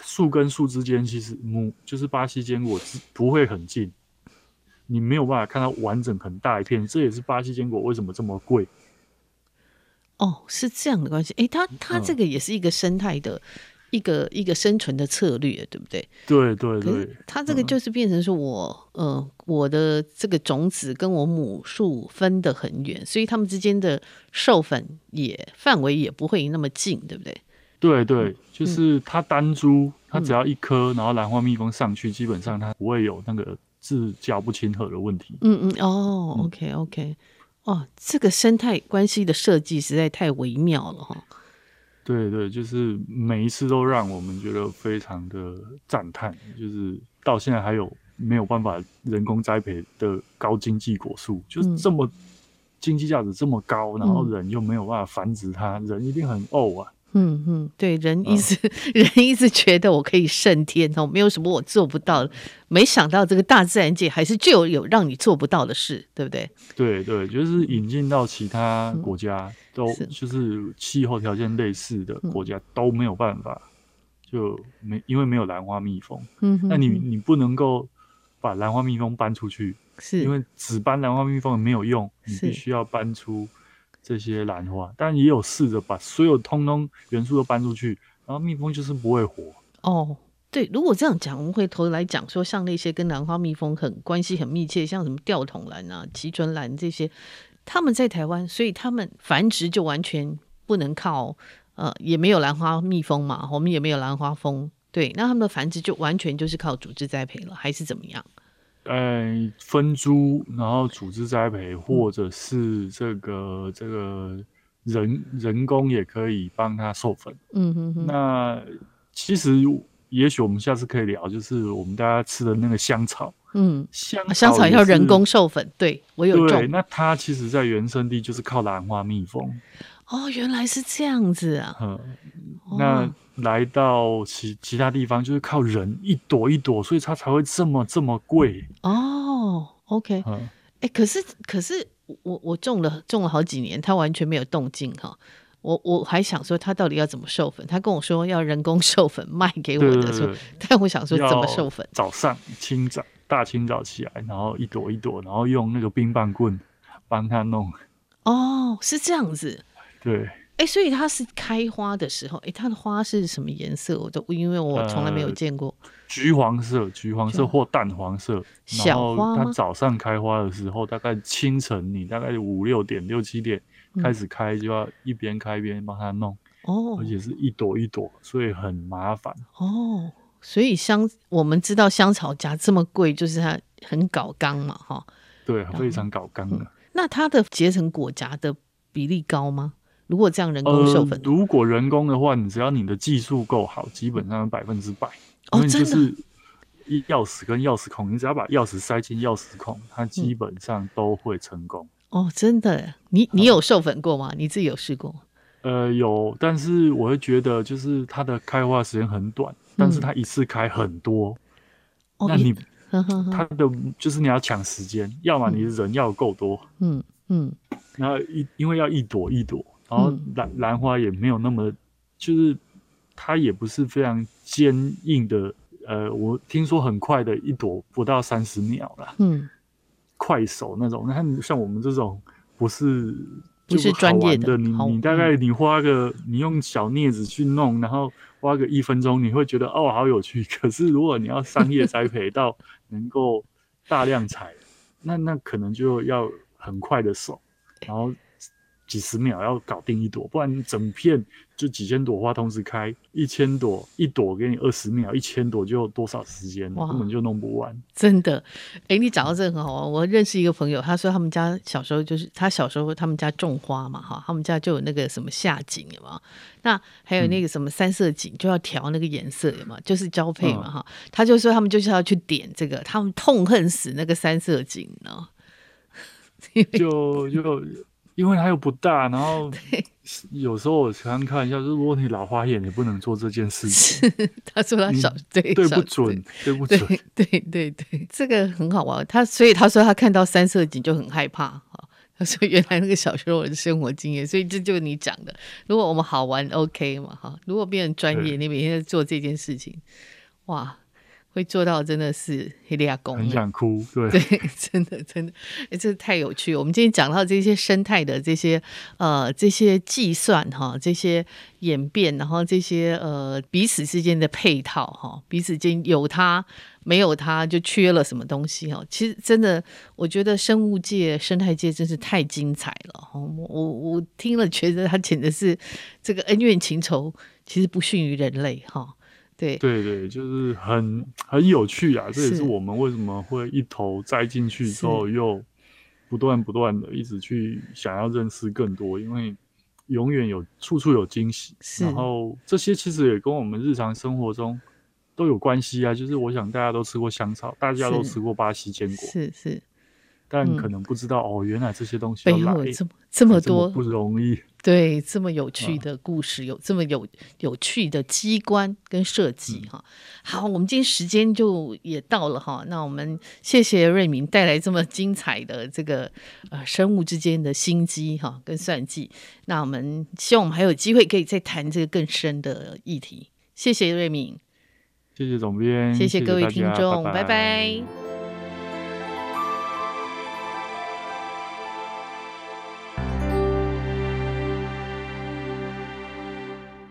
[0.01, 2.79] 树跟树之间其实母就是巴西坚果
[3.11, 3.91] 不会很近，
[4.85, 8.65] 你没有办法看到完整很大一片，这也是巴西坚果为什么这么贵。
[10.15, 11.33] 哦，是这样的关系。
[11.37, 13.41] 哎，它它这个也是一个生态的
[13.91, 16.07] 一个、嗯、一个生存的策略，对不对？
[16.25, 17.09] 对对对。
[17.25, 27.35] 它这个就是变成说我，呃，我的这个种子跟我母树分得很远，所以它们之间的授粉也范围也不会那么近，对不对？
[27.79, 35.35] 对对，就是它单株，它只要一颗，然后兰花蜜蜂上去，基本上它不会有那个自交不亲和的问题。
[35.41, 37.15] 嗯嗯，哦，OK OK，
[37.63, 41.23] 哦，这个生态关系的设计实在太微妙了哈。
[42.03, 45.55] 对对，就是每一次都让我们觉得非常的
[45.87, 52.09] 赞叹，就是到现在还有没有办法人工栽培的高经济果树，就是这么
[52.79, 56.91] 经济价值这么高，然后人又没有办法繁殖它，人一定很呕啊。
[57.13, 62.31] 嗯嗯，对，人一直、哦、 人一直觉得我可以胜天哦，没有什么我做不到的。
[62.67, 66.49] 没想到这个大自然界还是就有让你做不到的事，对不对？
[66.75, 73.59] 对对，就是引进到其他国家、嗯、都就是气候条件类似的国家都没有办法，
[74.31, 76.21] 就没因为没有兰花蜜蜂。
[76.41, 77.87] 嗯，那你你不能够
[78.39, 83.47] 把兰花蜜蜂搬出去，是因为只搬兰花蜜蜂也没有用，你必须要搬出。
[84.01, 89.43] 这些兰花，但也有试着把所有通通元素都搬出去，然后蜜蜂就是不会活。
[89.81, 90.15] 哦，
[90.51, 97.09] 对，如果这样讲，我们回头来讲说，像那些跟兰花蜜蜂很关系很密切，像什么吊桶兰啊、奇春兰这些，
[97.65, 101.35] 他们在台湾，所以他们繁殖就完全不能靠，
[101.75, 108.25] 呃，也没有兰花蜜蜂嘛，我们也没有兰花蜂，对，那他们的繁殖就完全就是靠组织栽培了，还是怎么样？
[108.89, 114.35] 呃，分株，然后组织栽培，或者是这个这个
[114.83, 117.31] 人人工也可以帮它授粉。
[117.53, 118.05] 嗯哼哼。
[118.07, 118.59] 那
[119.13, 119.61] 其实
[120.09, 123.31] 也许我们下次可以聊，就是我们大家吃的那个香草。
[123.53, 126.57] 嗯，香草香草要人工授粉，对我有种。
[126.57, 129.47] 对，那它其实在原生地就是靠兰花蜜蜂。
[130.07, 131.77] 哦，原来是这样子啊。
[131.79, 131.99] 嗯，
[132.79, 133.07] 那。
[133.39, 139.67] 哦来到其其他地方就是靠人一朵一朵，所以它才会这么这么贵哦。
[139.85, 140.49] OK，哎、嗯
[140.81, 141.87] 欸，可是可是
[142.23, 145.17] 我我种了种了好几年，它完全没有动静哈。
[145.61, 150.33] 我我还想说它到底要怎么授粉，他跟我说要人工授粉卖给我的时候，
[150.67, 151.85] 但我想说怎么授粉？
[151.91, 156.57] 早上清早大清早起来，然后一朵一朵，然后用那个冰棒棍
[157.07, 157.71] 帮他弄。
[158.23, 159.65] 哦，是这样子。
[160.01, 160.29] 对。
[160.59, 163.97] 哎、欸，所以它是开花的时候，哎、欸，它的花是什么颜色？
[163.97, 165.73] 我都因为我从来没有见过。
[165.81, 168.43] 呃、橘黄色、橘黄色或淡黄色。
[168.65, 169.37] 小花。
[169.37, 173.61] 它早上开花的时候，大概清晨，你大概五六点、六七点
[174.03, 176.37] 开始开，就要一边开一边帮它弄。
[176.63, 176.99] 哦、嗯。
[176.99, 179.33] 而且是一朵一朵，所以很麻烦。
[179.55, 180.11] 哦。
[180.41, 185.07] 所以香，我们知道香草荚这么贵，就是它很搞刚嘛，哈。
[185.45, 186.67] 对，非常搞刚的、嗯。
[186.91, 188.53] 那它的结成果荚的
[188.91, 189.75] 比例高吗？
[190.09, 195.07] 如果这样人工授粉、呃，如果人工的话，你只要你的技术够好，基本上百分之百。
[195.51, 195.85] 哦，真的。
[195.85, 196.15] 就是
[197.07, 201.87] 钥匙跟钥匙孔，你只要把钥匙塞进钥匙孔，它基本上都会成功。
[202.09, 202.95] 哦，真的？
[203.09, 204.33] 你你有授粉过吗？
[204.35, 205.13] 你自己有试过？
[205.61, 211.37] 呃，有，但是我会觉得，就是它的开花时间很短，但是它一次开很多。
[212.17, 212.51] 嗯、那你，
[212.89, 213.69] 哦、它的
[213.99, 216.59] 就是你要抢时间，要么你的人要够多。
[216.79, 217.53] 嗯嗯。
[217.95, 219.63] 然后一因为要一朵一朵。
[219.89, 221.71] 然后兰兰花也没有那么，
[222.17, 222.55] 就是
[223.15, 225.53] 它也不是非常坚硬的。
[225.87, 229.49] 呃，我听说很快的一朵不到三十秒了，嗯，
[230.17, 231.05] 快手那种。
[231.07, 232.21] 那像我们这种
[232.57, 233.15] 不是
[233.65, 240.43] 不是专业的，你你大概你花个你用小镊子去弄，然后花个一分钟，你会觉得哦好有趣。
[240.43, 242.55] 可是如果你要商业栽培到
[242.89, 243.43] 能够
[243.87, 244.53] 大量采，
[245.01, 247.41] 那那可能就要很快的手，
[247.87, 248.13] 然后。
[248.89, 251.23] 几十秒要搞定一朵，不然整片
[251.55, 257.79] 就几千朵花同时开，一千朵一朵给你二十秒，一千朵就多少时间，根本就弄不完。
[257.93, 258.43] 真的，
[258.87, 259.85] 哎、欸，你讲到这个很好啊！
[259.85, 266.19] 我认识一个朋友，他说他们家小时候就是他小时候他们家种花嘛，哈，他们家就有那个什么夏景嘛，
[266.63, 271.09] 那还有那个什么三色堇，就要调那个颜色嘛，就是交配嘛，哈、嗯。
[271.11, 275.27] 他就说他们就是要去点这个，他们痛恨死那个三色堇呢，
[276.73, 277.61] 就就。
[278.19, 279.49] 因为它又不大，然后
[280.31, 284.11] 有时候我常常看一下，就是如果你老花眼，你不能做这件事情。
[284.43, 286.77] 他说他小对对不准，对不准，
[287.15, 289.05] 对对对对，这个很好玩。
[289.07, 291.87] 他所以他说他看到三色堇就很害怕哈。
[292.17, 295.33] 他说原来那个小时候我的生活经验，所以这就是你讲的。
[295.67, 297.39] 如果我们好玩，OK 嘛哈。
[297.45, 299.81] 如果变成专业，你每天在做这件事情，
[300.47, 300.75] 哇。
[301.31, 305.31] 会做到真的是黑利亚公，很想哭，对 对，真的真的，
[305.69, 306.55] 哎，这太有趣。
[306.55, 308.61] 我们今天讲到这些生态的这些
[308.97, 311.25] 呃这些计算哈，这些
[311.59, 316.43] 演变，然后这些呃彼此之间的配套哈，彼此间有它
[316.83, 318.83] 没有它就缺了什么东西哈。
[318.89, 319.63] 其实真的，
[319.95, 323.19] 我觉得生物界、生态界真是太精彩了哈。
[323.19, 325.57] 我我我听了觉得它简直是
[326.01, 327.13] 这个恩怨情仇，
[327.45, 328.95] 其实不逊于人类哈。
[329.39, 332.09] 对对对，就是很很有趣啊！
[332.11, 335.41] 这也是我们为什么会一头栽进去之后，又
[336.09, 339.33] 不断不断的一直去想要认识更多，因为
[339.87, 341.55] 永远有处处有惊喜。
[341.79, 344.59] 然后这些其实也跟我们日常生活中
[345.15, 345.93] 都有关系啊！
[345.93, 349.61] 就是我想大家都吃过香草，大家都吃过巴西坚果，是是。
[350.27, 354.37] 但可能不知道、嗯、哦，原来这些东西背后这么这么多么不容易。
[354.61, 357.07] 对，这么有趣的故事，啊、有这么有
[357.39, 359.89] 有趣的机关跟设计哈、嗯。
[360.23, 362.65] 好，我们今天时间就也到了哈。
[362.67, 366.11] 那我们谢谢瑞敏带来这么精彩的这个
[366.51, 369.09] 呃生物之间的心机哈跟算计。
[369.45, 373.29] 那我们希望我们还有机会可以再谈这个更深的议题。
[373.55, 374.37] 谢谢瑞敏，
[375.17, 377.23] 谢谢总编，谢谢各位听众，拜拜。
[377.23, 377.98] 拜拜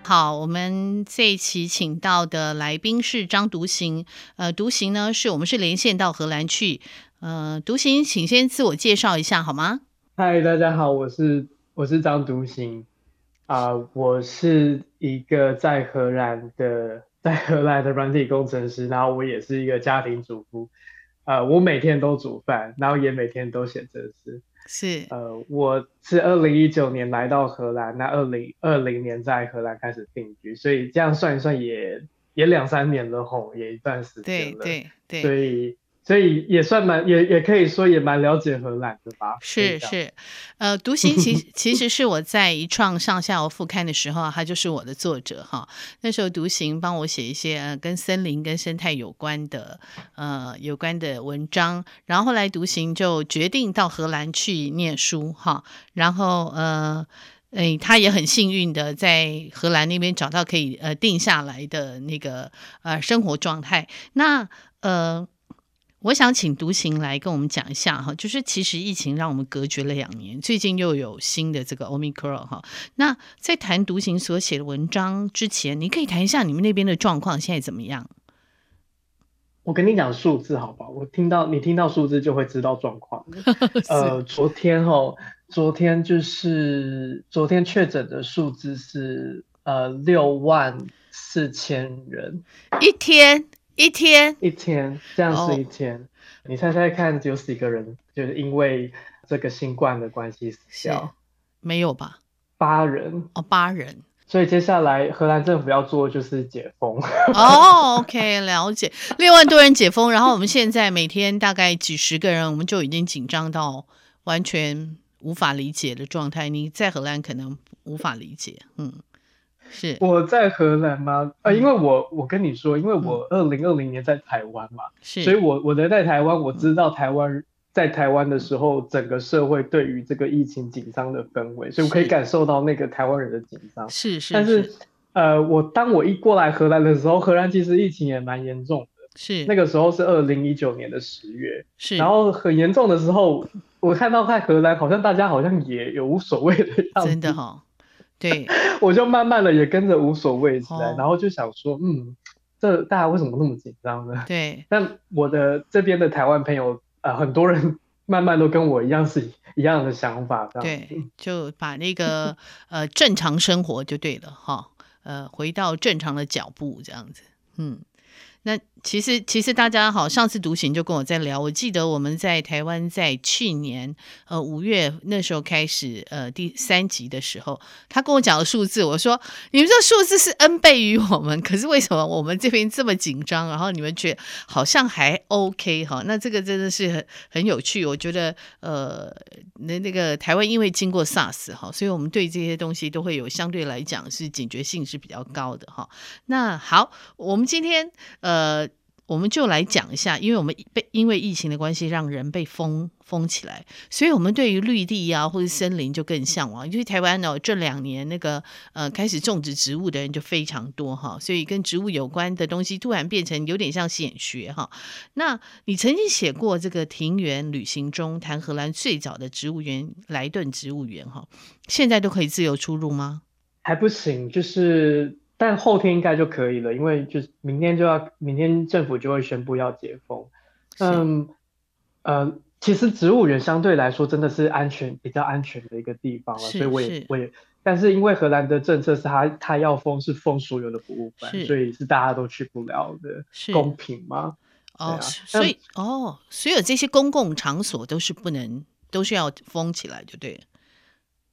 [0.09, 4.07] 好，我们这一期请到的来宾是张独行。
[4.37, 6.81] 呃，独行呢是我们是连线到荷兰去。
[7.21, 9.81] 呃，独行，请先自我介绍一下好吗？
[10.16, 12.87] 嗨，大家好，我是我是张独行。
[13.44, 20.71] 啊、我是一个在荷兰的在荷兰的软体工程师，然后我也是一个家庭主妇。
[21.27, 24.40] 呃，我每天都煮饭，然后也每天都写程式。
[24.68, 32.02] 是，呃，我是二零一九年来到荷兰，那二零二零年在荷兰开始定居，所以这样算一算也
[32.35, 34.59] 也两三年了吼，也一段时间了。
[34.62, 35.76] 对对对，所以。
[36.09, 39.37] 所以也算蛮也也可以说也蛮了解荷兰的吧？
[39.42, 40.11] 是是，
[40.57, 45.68] 呃，独行其其实是我在一创上下游副刊的时候，他就是我的作者哈。
[46.01, 49.79] 那时候独行帮我写一些呃跟森林跟生态有关的
[50.14, 55.62] 呃有关的文章，然后后来独行就决定到荷兰去念书哈。
[55.92, 57.07] 然后呃
[57.51, 63.87] 哎，他也很幸运的在荷兰那边找到可以呃定下来的那个呃生活状态。
[64.14, 64.49] 那
[64.81, 65.29] 呃。
[66.01, 72.63] 我想请独行来跟我们讲一下哈，就是其实疫情让我们隔绝了两年，最近又有新的这个 Omicron 哈。
[72.95, 78.09] 那在谈独行所写的文章之前，你可以谈一下你们那边的状况现在怎么样？
[79.65, 83.27] 我跟你讲数字好吧，我听到你听到数字就会知道状况。
[83.91, 85.15] 呃，昨天哈，
[85.49, 90.79] 昨天就是昨天确诊的数字是呃六万
[91.11, 92.45] 四千人
[92.81, 93.47] 一天。
[93.79, 95.95] 一天一天，这样是一天。
[95.95, 96.07] Oh.
[96.51, 98.93] 你猜猜看，有几个人就是因为
[99.29, 101.14] 这个新冠的关系死掉？
[101.61, 102.19] 没有吧？
[102.57, 104.03] 八人哦，oh, 八人。
[104.27, 107.01] 所以接下来荷兰政府要做的就是解封。
[107.33, 108.93] 哦、oh,，OK，了解。
[109.17, 113.87] 六万多人解封，然后我们现在每天大概几十个人，我们就已经紧张到
[114.25, 116.49] 完全无法理解的状态。
[116.49, 118.93] 你在荷兰可能无法理解，嗯。
[119.70, 121.33] 是我在荷兰吗？
[121.42, 133.88] 呃，因为我我跟你说，因为我二零二零年在台湾嘛，是，所以我我在台湾，我知道台湾在台湾的时候，整个社会对于这个疫情紧张的氛围，所以我可以感受到那个台湾人的紧张。
[133.88, 134.72] 是是，但是
[135.12, 138.87] 呃，我当我一过来荷兰的时候，荷兰其实疫情也蛮严重的。
[139.16, 143.44] 是那个时候是二零一九年的十月，是，然后很严重的时候，
[143.81, 147.09] 我看到在荷兰好像大家好像也有无所谓的样子。
[147.09, 147.61] 真的哈、哦。
[148.18, 148.46] 对，
[148.81, 152.16] 我就慢慢的也跟着无所谓起来，哦，然后就想说，嗯，
[152.59, 154.24] 这大家为什么那么紧张呢？
[154.26, 162.37] 对， 但我的这边的台湾朋友，呃，很多人慢慢都跟我一样是一样的想法，对，就把那个
[162.68, 164.68] 呃正常生活就对了哈，
[165.02, 167.22] 呃回到正常的脚步这样子，
[167.57, 167.81] 嗯。
[168.49, 173.95] 那其实其实大家好，上次独行就跟我在聊，我记得我们在台湾在去年
[174.27, 183.49] 呃五月那时候开始呃第三集的时候，他跟我讲的数字，我说你们这数字是 N 倍于我们，可是为什么我们这边这么紧张？
[183.51, 186.03] 然后你们觉好像还 OK 哈？
[186.07, 189.15] 那这个真的是很很有趣，我觉得呃
[189.57, 195.87] 那那个台湾因为经过 SARS 哈，所以我们对这些东西都会有相对来讲是警觉性是比较高的哈。
[196.27, 198.38] 那好，我们今天呃。
[198.38, 198.68] 呃，
[199.07, 206.70] 我们就来讲一下，因为我们被因为疫情的关系，让人被封封起来，所以我们对于绿地啊或者森林就更向往。
[206.70, 214.70] 因为台湾呢这两年那个呃开始种植植物的人就非常多哈，所以跟植物有关的东西突然变成有点像显学哈。
[215.14, 221.27] 那你曾经写过这个庭园旅行中谈荷兰最早的植物园莱顿植物园哈，
[221.66, 223.22] 现在都可以自由出入吗？
[223.62, 225.18] 还不行，就是。
[225.38, 230.27] 但后天应该就可以了，因为就是明天就要，明天政府就会宣布要解封。
[230.81, 231.29] 嗯，
[232.03, 237.31] 呃，其实植物园相对来说真的是安全，比较安全的一个地方了，所以我也我也，
[237.62, 244.37] 但是因为荷兰的政策是它它要封是封所有的博物馆，所以是大家都去不了的，公平吗？
[244.79, 250.40] 哦，啊、所以哦，所有这些公共场所都是不能，都是要封起来就对了。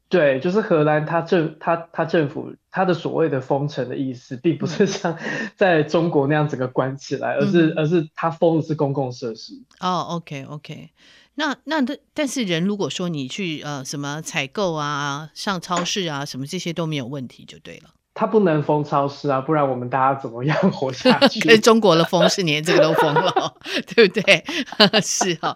[0.07, 5.17] 对，就是荷兰，它政它它政府它的所谓的封城的意思，并不是像
[5.55, 9.53] 在中国那样整个关起来，嗯、而是而是它封的是公共设施。
[9.79, 10.91] 哦，OK OK，
[11.33, 17.89] 那那但但是人如果说你去呃什么采购啊、上超市啊什么这些都没有问题就对了。
[18.17, 21.41] 它不能封超市啊，不然我们大家怎么样活下 去？
[21.41, 23.54] 跟中国的封是连这个都封了，
[23.93, 24.43] 对不对？
[25.04, 25.56] 是哈，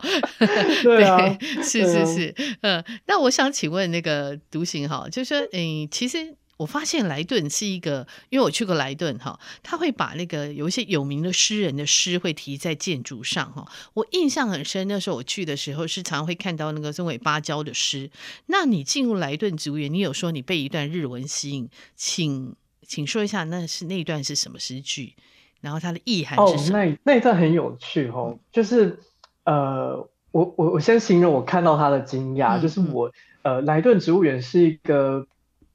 [0.84, 1.17] 对啊，
[1.63, 6.36] 是是是，嗯，那我想请问那个独行哈，就是说，嗯，其实。
[6.60, 13.65] 我发现莱顿是一个，因为我去过莱顿哈，他会把那个有一些有名的诗人的诗会题在建筑上哈。
[13.93, 18.12] 我印象很深，那时候我去的时候是常会看到那个松尾芭蕉的诗。
[18.48, 22.54] 那你进入莱顿植物园，你有说你被一段日文吸引，请
[22.86, 25.13] 请说一下，那是那一段是什么诗句？
[25.62, 26.78] 然后它的意涵是什么？
[26.78, 29.00] 哦，那那一段很有趣哈，就是
[29.45, 29.95] 呃，
[30.32, 33.10] 我我我先形容我看到他的惊讶，嗯、就是我
[33.43, 35.26] 呃，莱顿植物园是一个。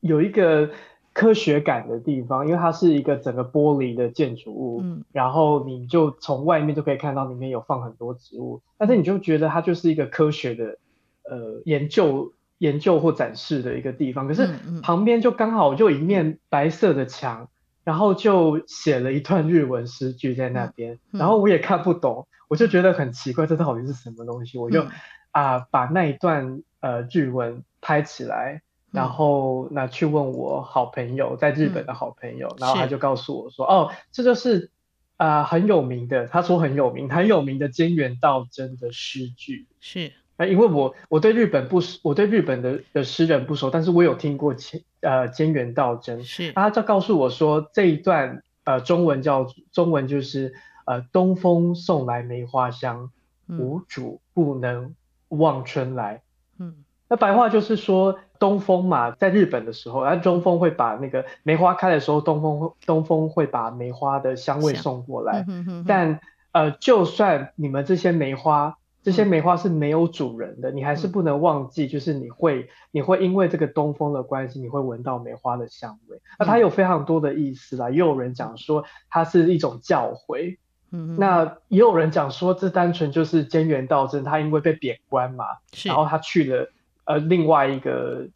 [0.05, 0.69] 有一个
[1.15, 10.77] 科学感的地方，因为它是一个整个玻璃的建筑物，嗯，然后你就从外面就可以看到里面有放很多植物，但是你就觉得它就是一个科学的
[11.23, 14.47] 呃研究研究或展示的一个地方，可是
[14.83, 17.49] 旁边就刚好就一面白色的墙，
[17.83, 24.59] 然后就写了一段日文诗句在那边，然后我也看不懂，我就觉得很奇怪，这到底是什么东西？
[24.59, 24.83] 我就
[25.31, 28.61] 啊、呃、把那一段呃日文拍起来。
[28.95, 34.71] 然后那去问我好朋友在日本的好朋友，嗯、然后他就告诉我说：“哦，这就是
[35.17, 46.23] 啊、呃、很有名的，他说很有名，很有名的菅原道真的诗句。”是啊，因为我我对日本不熟，我对日本的的诗人不熟，但是我有听过菅呃菅原道真。
[46.23, 50.55] 是，他就告诉我说这一段呃中文叫中文就是
[50.87, 53.11] 呃东风送来梅花香，
[53.49, 54.95] 无主不能
[55.31, 56.23] 望春来。
[56.61, 58.21] 嗯，那白话就是说。
[58.45, 65.47] 东风嘛，在日本的时候，然后东风会把那个梅花开的时候，东风会东风会把梅花的香味送过来。
[65.49, 66.21] 嗯、但
[66.53, 76.21] 呃，就算你们这些梅花，这些梅花是没有主人的，嗯、你还是不能忘记，就是你会你会因为这个东风的关系，你会闻到梅花的香味。
[76.39, 80.59] 那它有非常多的意思啦，也有人讲说它是一种教诲。
[80.91, 85.47] 嗯，那也有人讲说这单纯就是菅原道真，他因为被贬官嘛，
[85.87, 86.69] 然后他去了。
[87.05, 88.29] 呃，另外一个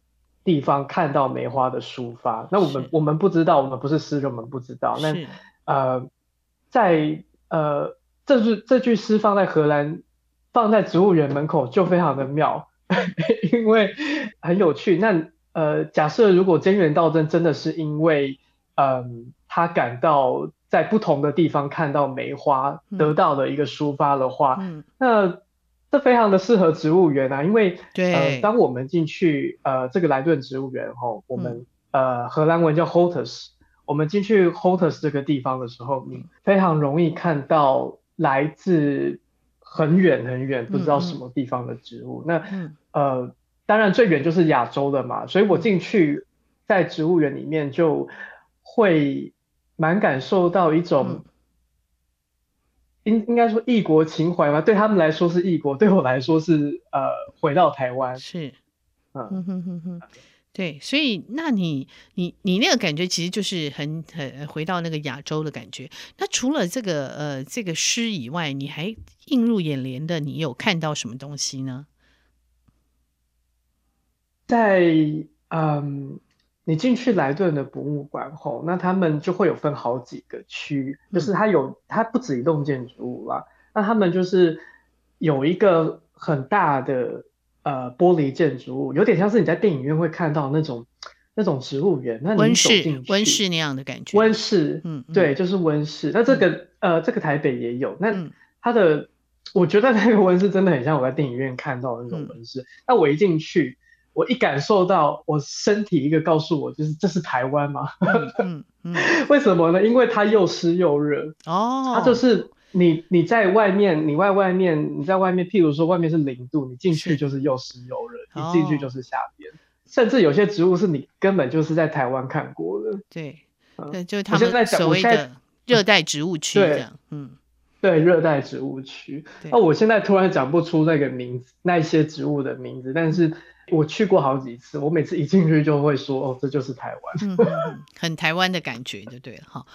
[0.43, 4.97] 地方看到梅花的抒发，那我们我们不知道，我们不是诗人，我们不知道。
[5.01, 5.13] 那
[5.65, 6.07] 呃，
[6.69, 10.01] 在呃，这句这句诗放在荷兰，
[10.53, 12.67] 放在植物园门口就非常的妙，
[13.51, 13.93] 因为
[14.41, 14.97] 很有趣。
[14.97, 18.39] 那呃，假设如果菅原道真真的是因为
[18.75, 19.05] 嗯、呃，
[19.47, 25.39] 他感到在不同的地方看到梅花得到的一个抒发的话，嗯、那。
[25.91, 33.47] 这非常的适合植物园啊，因为对呃，当我们进去呃这个莱顿植物园后，我们、嗯、呃荷兰文叫 Holtes，
[33.85, 39.19] 我们进去 Holtes 这个地方的时候，你非常容易看到来自
[39.59, 42.23] 很远很远不知道什么地方的植物。
[42.23, 43.31] 嗯、那、嗯、呃
[43.65, 46.25] 当然最远就是亚洲的嘛，所以我进去
[46.67, 48.07] 在植物园里面就
[48.61, 49.33] 会
[49.75, 51.23] 蛮感受到一种。
[53.09, 58.17] 嗯应应该说异国情怀吧，对他们来说是异国，对我来说是呃回到台湾。
[58.17, 58.53] 是，
[59.13, 60.01] 嗯哼哼哼，
[60.53, 65.89] 对，所以那你你你那个感觉其实就是很很回到那个亚洲的感觉。
[66.17, 68.95] 那除了这个呃这个诗以外，你还
[69.27, 71.87] 映入眼帘的，你有看到什么东西呢？
[74.47, 74.81] 在
[75.49, 76.19] 嗯。
[76.69, 83.43] 你进去莱顿的博物馆后，那他们就会有分好几个区，就是它有它不止一栋建筑物啦，
[83.73, 84.61] 那他们就是
[85.17, 87.25] 有一个很大的
[87.63, 90.85] 呃玻璃建筑物，有点像是你在电影院会看到那种
[91.33, 96.11] 那种植物园，那你走进去，温室那样的感觉，温室，嗯，对，就是温室。
[96.13, 96.49] 那这个、
[96.81, 98.29] 嗯、呃，这个台北也有，那
[98.61, 99.07] 它的、嗯、
[99.55, 102.63] 我觉得那个温室真的很像我在电影院看到的那种温室。
[102.87, 103.78] 那、嗯、我一进去。
[104.19, 107.87] 我一感受到，我身体一个告诉我，就是这是台湾吗？
[108.39, 108.93] 嗯嗯、
[109.29, 109.81] 为什么呢？
[109.81, 111.93] 因为它又湿又热哦。
[111.95, 119.49] 它就是你你在外面，你外外面你在外面，譬如说外面是零度，你进去就是又湿又热，你进去就是夏天。
[119.87, 122.99] 甚至有些植物是你根本就是在台湾看过的。
[123.09, 123.39] 对，
[123.77, 125.31] 嗯、就他们所谓的
[125.65, 126.91] 热带植物区这样。
[127.09, 127.29] 嗯，
[127.79, 129.23] 对，热带植物区。
[129.49, 133.31] 那我现在突然讲不出那个名字，那些植物的名字，但是。
[133.71, 137.37] 我去过好几次，我每次一进去就会说：“哦，这就是台湾。”
[137.99, 139.65] 很台湾的感觉，就对了哈。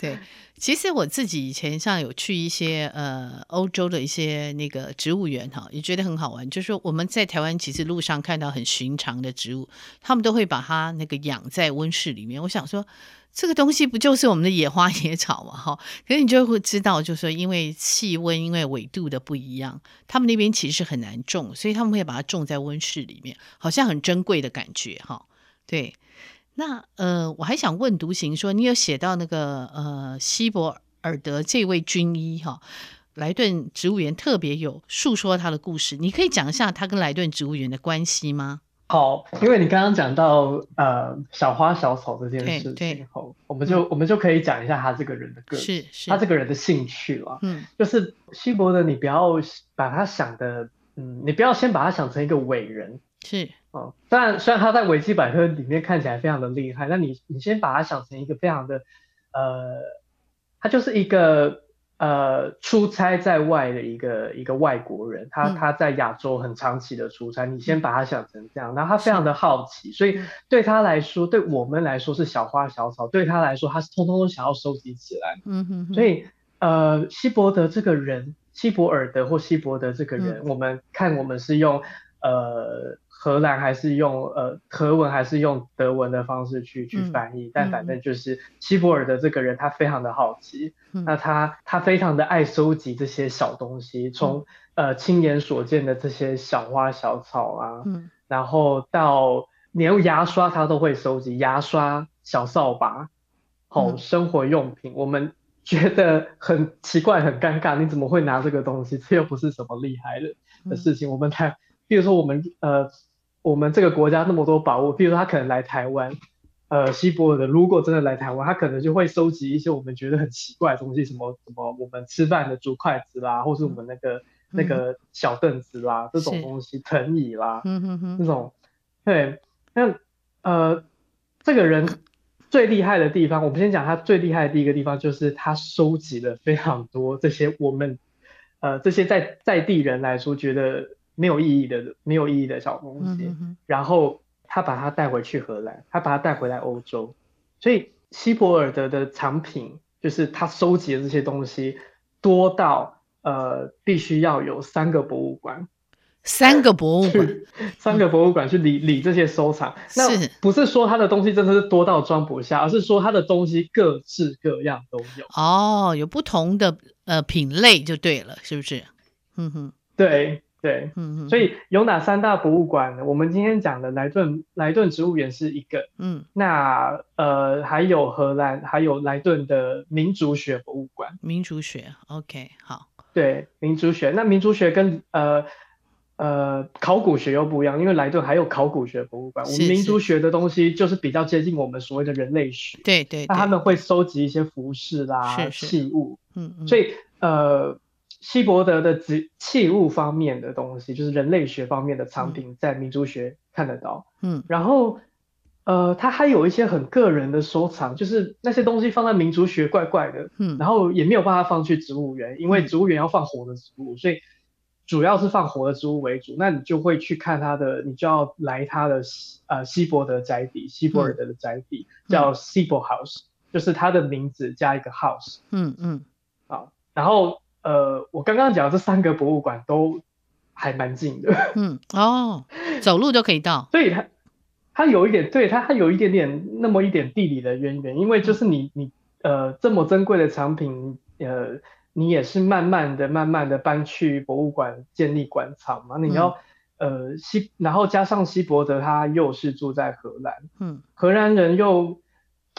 [0.00, 0.18] 对，
[0.56, 6.48] 其实我自己以前像有去一些呃欧洲的一些那个植物园哈，也觉得很好玩。
[6.48, 9.68] 就是说我们在台湾其实路上看到很寻常的植物，
[10.00, 12.42] 他们都会把它那个养在温室里面。
[12.42, 12.86] 我想说。
[13.32, 15.56] 这个东西不就是我们的野花野草嘛？
[15.56, 25.26] 哈，可是你就会知道，就是说因为气温、因为纬度的不一样，他们那边其实很难种，所以他们会把它种在温室里面，好像很珍贵的感觉，哈。
[25.64, 25.94] 对，
[26.60, 32.60] 那呃，我还想问独行说，你有写到那个呃希伯尔德这位军医哈，
[33.14, 38.60] 莱顿植物园特别有述说他的故事，你可以讲一下他跟莱顿植物园的关系吗？
[38.88, 47.38] 好，因为你刚刚讲到呃小花小草这件事情后，我们就、嗯、我们就可以讲一下他这个人的个性，是是他这个人的兴趣了。
[47.40, 49.40] 嗯，就是希伯的，你不要
[49.74, 53.00] 把他想的，嗯，你不要先把他想成一个伟人。
[53.24, 58.82] 是哦，虽然虽然他在维基百科里面看起来非常的厉害，那你你先把他想成一个非常的，
[59.32, 59.80] 呃，
[60.60, 61.62] 他就是一个。
[62.00, 70.18] 呃，出差在外的一个一个外国人，他他在亚洲很长期的出差，嗯，你先把他想成这样，然后他非常的好奇，所以
[70.48, 75.42] 对他来说，对我们来说是小花小草，对他来说，他是通通都想要收集起来。
[75.44, 75.92] 嗯哼哼。
[75.94, 76.24] 所以，
[76.60, 81.82] 呃，希伯德这个人，希伯尔德或希伯德这个人，嗯，我们看我们是用
[82.22, 82.96] 呃。
[83.22, 103.10] 荷兰还是用呃荷文还是用德文的方式去去翻译，嗯，但反正就是希伯尔的这个人，他非常的好奇，嗯，那他他非常的爱收集这些小东西，从，嗯、呃亲眼所见的这些小花小草啊，嗯，然后到连牙刷他都会收集，牙刷、小扫把，
[103.68, 108.96] 好，嗯、生活用品，我们觉得很奇怪很尴尬，你怎么会拿这个东西？
[108.96, 110.34] 这又不是什么厉害的
[110.70, 112.90] 的事情，嗯，我们才，比如说我们呃。
[113.42, 116.12] 我们这个国家那么多宝物，比如说他可能来台湾，
[116.68, 124.22] 呃，希伯尔德如果真的来台湾，他可能就会收集一些我们觉得很奇怪的东西，什么什么我们吃饭的竹筷子啦，或是我们那个、嗯、
[124.52, 128.52] 那个小凳子啦，这种东西，藤椅啦，嗯哼哼，这种，
[129.04, 129.40] 对，
[129.72, 129.94] 那
[130.42, 130.84] 呃，
[131.42, 131.88] 这个人
[132.50, 137.98] 最厉害的地方，我们先讲他最厉害的第一个地方，就是他收集了非常多这些我们，
[138.60, 140.90] 呃，这些在在地人来说觉得。
[141.14, 147.14] 没有意义的、没有意义的小东西，嗯、然后他把它带回去荷兰，他把它带回来欧洲，
[147.60, 151.78] 所以希伯尔德的藏品就是他收集的这些东西
[152.20, 155.68] 多到呃，必须要有三个博物馆，
[156.22, 157.40] 三个博物馆，
[157.78, 159.74] 三个博物馆去理理这些收藏。
[159.94, 160.08] 那
[160.40, 165.26] 不是说他的东西真的是多到装不下，而是说他的东西各式各样都有。
[165.36, 168.84] 哦，有不同的呃品类就对了，是不是？
[169.36, 170.42] 嗯哼，对。
[170.62, 173.04] 对，嗯，所以有哪三大博物馆呢？
[173.04, 181.18] 我们今天讲的莱顿莱顿植物园是一个，嗯，那呃还有荷兰还有莱顿的民族学博物馆。
[181.22, 182.88] 民族学，OK，好。
[183.14, 185.44] 对，民族学，那民族学跟呃
[186.16, 189.46] 呃考古学又不一样，因为莱顿还有考古学博物馆。
[189.46, 193.26] 我们民族学的东西就是比较接近我们所谓的人类学，对对，对。
[193.28, 197.78] 那他们会收集一些服饰啦、器物，嗯嗯，所以呃。
[198.20, 204.06] 希伯德的植器物方面的东西，就是人类学方面的藏品，在民族学看得到。
[204.20, 205.00] 嗯，然后，
[205.64, 214.20] 呃，他还有一些很个人的收藏，就是那些东西放在民族学怪怪的，嗯，然后也没有办法放去植物园，因为植物园要放活的植物，所以
[214.86, 216.34] 主要是放活的植物为主。
[216.36, 219.02] 那你就会去看他的，你就要来他的
[219.46, 223.20] 呃希伯德宅邸，希伯尔德的宅邸、嗯、叫 Siebel House，
[223.52, 226.04] 就是他的名字加一个 house，嗯嗯，
[226.48, 230.00] 好，然后呃，我刚刚讲的这三个博物馆都
[230.52, 232.44] 还蛮近的， 嗯哦，
[232.80, 234.06] 走路就可以到，所以它。
[234.72, 238.90] 它有一点，对，它还有一点点那么一点地理的渊源，因为就是你你
[239.20, 241.58] 呃这么珍贵的藏品，呃
[241.92, 246.38] 你也是慢慢的慢慢的搬去博物馆建立馆藏嘛，你要、
[246.78, 252.00] 嗯、呃西然后加上西伯德他又是住在荷兰，嗯，荷兰人又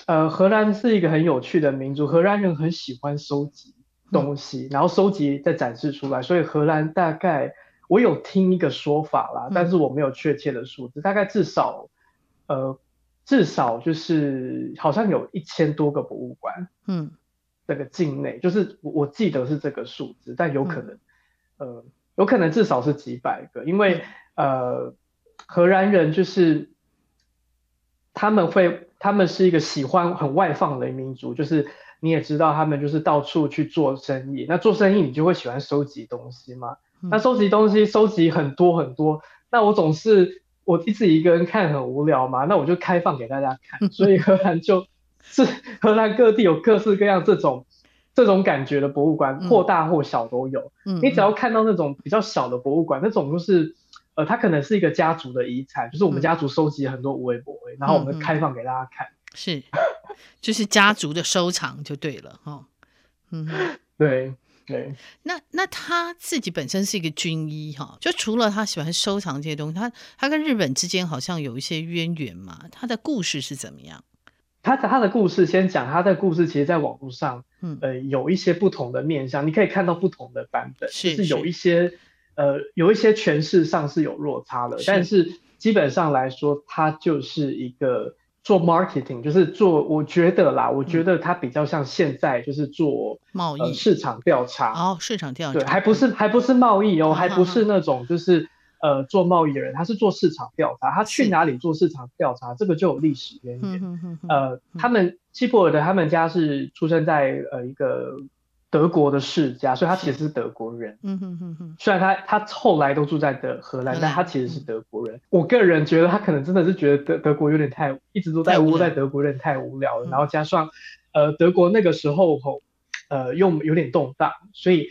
[0.06, 3.74] 呃荷兰是一个很有趣的民族，荷兰人很喜欢收集
[4.12, 7.54] 东西，嗯、然后收集再展示出来，所以荷兰大概
[7.88, 11.90] 我有听一个说法啦，嗯、但是我没有确切的数字，大概至少。
[12.48, 12.78] 呃，
[13.24, 17.12] 至少就是好像有一千多个博物馆，嗯，
[17.66, 20.96] 这个境内就是我我记得是这个数字，但有可能，
[21.60, 21.86] 嗯、呃，
[22.16, 24.04] 有可能至少是几百个，因为
[24.36, 24.94] 呃，
[25.48, 26.72] 荷兰人就是
[28.14, 31.70] 他们会，他们是一个喜欢很外放的民族，就是
[32.02, 40.42] 你也知道，他们就是到处去做生意，那做生意你就会喜欢收集东西嘛，嗯、那收集东西收集很多很多，那我总是。
[40.64, 43.90] 我自己一个人看很无聊嘛，那我就开放给大家看。
[43.90, 44.86] 所以荷兰就
[45.20, 45.44] 是
[45.82, 47.66] 荷兰各地有各式各样这种
[48.14, 50.72] 这种感觉的博物馆，或大或小都有。
[50.86, 53.76] 嗯，你只要看到那种比较小的博物馆，那种就是
[54.14, 59.08] 呃，它可能是一个家族的遗产，就是我们家族收集很多无为博为，然后我们开放给大家看。
[59.34, 59.64] 是，
[60.42, 62.66] 就是家族的收藏就对了哈。
[63.32, 63.48] 嗯，
[63.98, 64.34] 对。
[64.64, 72.68] 对，那那他自己本身是一个军医哈，就除了他喜欢收藏这些东西，他他跟日本之间好像有一些渊源嘛。
[72.72, 74.06] 他的故事是怎么样？
[74.62, 81.92] 他的他的故事先讲，他的故事其实在网络上，嗯呃，有一些不同的面向，你可以看到不同的版本，是，是，就是有一些
[82.36, 88.16] 呃有一些诠释上是有落差的，是，但是基本上来说，他就是一个。
[88.44, 98.50] 做 marketing 就是做，我觉得啦，我觉得它比较像现在就是做贸易、呃、市场调查哦，市场调查对，还不是还不是贸易哦，还不是那种就是
[98.82, 104.20] 呃做贸易的人，他是做市场调查，他去哪里做市场调查，这个就有历史渊源。
[104.28, 108.16] 呃，他们希伯尔的他们家是出生在呃一个。
[108.72, 110.98] 德国的世家，所以他其实是德国人。
[111.04, 111.76] 嗯哼哼哼。
[111.78, 115.20] 虽然他他后来都住在德荷兰，但他其实是德国人。
[115.30, 120.10] 我个人觉得他可能真的是觉得德德国有点太一直都在窝在德国有点太无聊了。
[120.10, 120.70] 然后加上
[121.12, 122.62] 呃德国那个时候吼
[123.10, 124.88] 呃又有点动荡，所以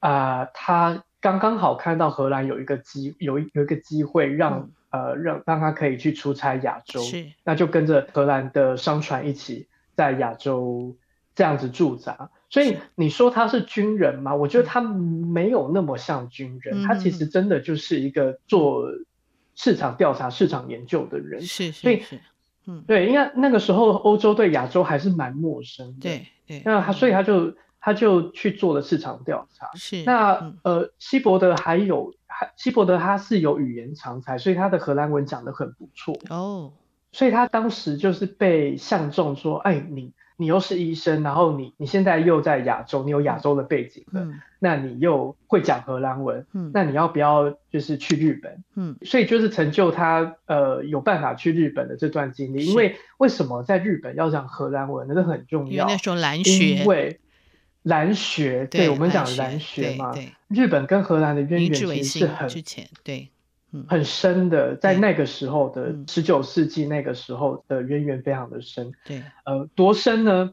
[0.00, 10.96] 啊、呃、他刚刚好看到荷兰有一个机有一有一个机会让、嗯、呃让让他可以去出差亚洲，是那就跟着荷兰的商船一起在亚洲
[11.36, 12.30] 这样子驻扎。
[12.52, 14.34] 所以你说他是军人吗？
[14.34, 18.84] 我觉得他没有那么像军人，嗯、他其实真的就是一个做
[19.54, 21.40] 市场调查、市场研究的人。
[21.40, 22.02] 是是是，所以
[22.66, 26.00] 嗯，对，因为那个时候欧洲对亚洲还是蛮陌生的。
[26.00, 26.62] 对对。
[26.66, 29.70] 那他所以他就他就去做了市场调查。
[29.74, 30.02] 是。
[30.02, 36.14] 那、嗯、呃，希伯德还有还希伯德他是有语言长才，所以他的荷兰文讲得很不错。
[36.28, 36.74] 哦。
[37.12, 40.12] 所以他当时就是被相中说，哎，你。
[40.42, 48.64] 你又是医生，然后你你现在又在亚洲，你有亚洲的背景了，嗯、那你又会讲荷兰文，嗯、那你要不要就是去日本？
[48.74, 52.66] 嗯，所以就是成就他呃有办法去日本的这段经历。
[52.66, 55.06] 因为为什么在日本要讲荷兰文？
[55.08, 55.70] 那个很重要。
[55.70, 57.20] 因为那时候兰学，因为
[57.82, 60.12] 蓝学，对，对我们讲蓝学嘛。
[60.12, 63.28] 对，对日本跟荷兰的渊源其实是很之前对。
[63.88, 68.92] 很深的，在那个时候的十九世纪那个时候的渊源非常的深。
[69.06, 70.52] 对，呃，多深呢？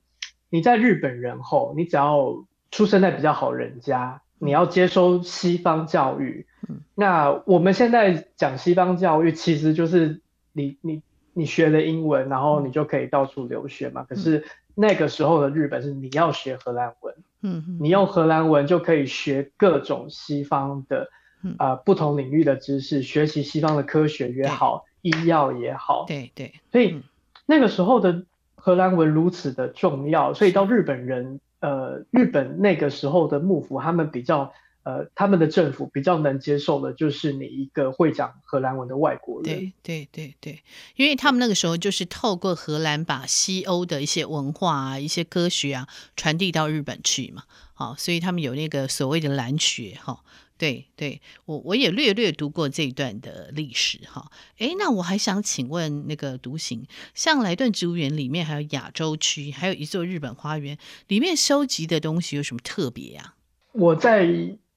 [0.49, 6.47] 你在日本人后，你只要出生在比较好人家，你要接收西方教育。
[6.70, 10.22] 嗯，那我们现在讲西方教育，其实就是
[10.53, 11.01] 你你
[11.34, 14.05] 你学了英文，然后你就可以到处留学嘛。
[14.07, 14.45] 可是
[14.76, 21.09] 那个时候的日本是你要学荷兰文，嗯，你用荷兰文就可以学各种西方的。
[21.57, 26.53] 啊、呃，不同领域的知识，学习西方的科学也好，医药也好，对对。
[26.71, 27.03] 所以、嗯、
[27.45, 28.23] 那个时候的
[28.55, 34.51] 荷兰文如此的重要，所以到日本人，呃，日本那个时候的幕府，他们比较，
[34.83, 39.43] 呃，他们的政府比较能接受的，就是你一个会讲荷兰文的外国人。
[39.43, 40.61] 对对对对，
[40.97, 45.87] 因为他们那个时候就是透过荷兰把西欧的一些文化啊、一些科学啊
[46.17, 50.19] 传递到日本去嘛，好，所以他们有那个所谓的蓝学哈。
[50.60, 54.30] 对对，我我也略略读过这一段的历史哈。
[54.57, 56.86] 哎，那我还想请问那个独行，
[57.16, 63.36] 像莱顿植物园里面还有亚洲区，还有一座日本花园，里面收集的东西有什么特别呀？
[63.72, 64.28] 我在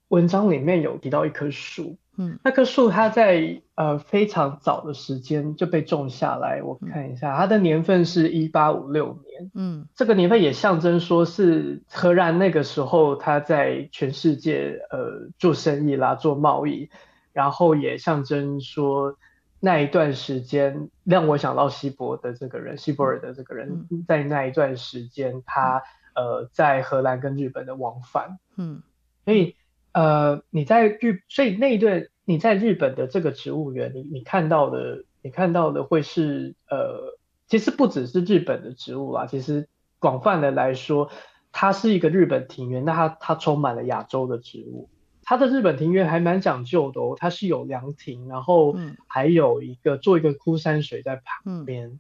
[0.09, 1.99] 文章里面有提到一棵树。
[2.23, 9.51] 嗯，那棵树它在呃非常早的时间就被种下来，我看一下，它的年份是一八五六年。
[9.55, 16.89] 嗯，这个年份也象征说是荷兰那个时候他在全世界呃做生意啦，做贸易，
[17.33, 19.17] 然后也象征说
[19.59, 25.83] 那一段时间让我想到希伯的这个人，希伯尔的这个人，在那一段时间他
[26.15, 28.39] 呃在荷兰跟日本的往返。
[28.57, 28.83] 嗯，
[29.25, 29.57] 所以。
[29.95, 37.19] 呃，你在日，所以那一段你在日本的这个植物园，你你看到的，你看到的会是呃，
[37.49, 39.69] 其实不只是日本的植物啦，其实
[39.99, 41.11] 广泛的来说，
[41.51, 44.89] 它是一个日本庭园，那它它充满了亚洲的植物。
[45.25, 48.77] 它的日本庭园还蛮讲究的哦，它是有凉亭，然后
[49.09, 51.99] 还有一个做一个枯山水在旁边，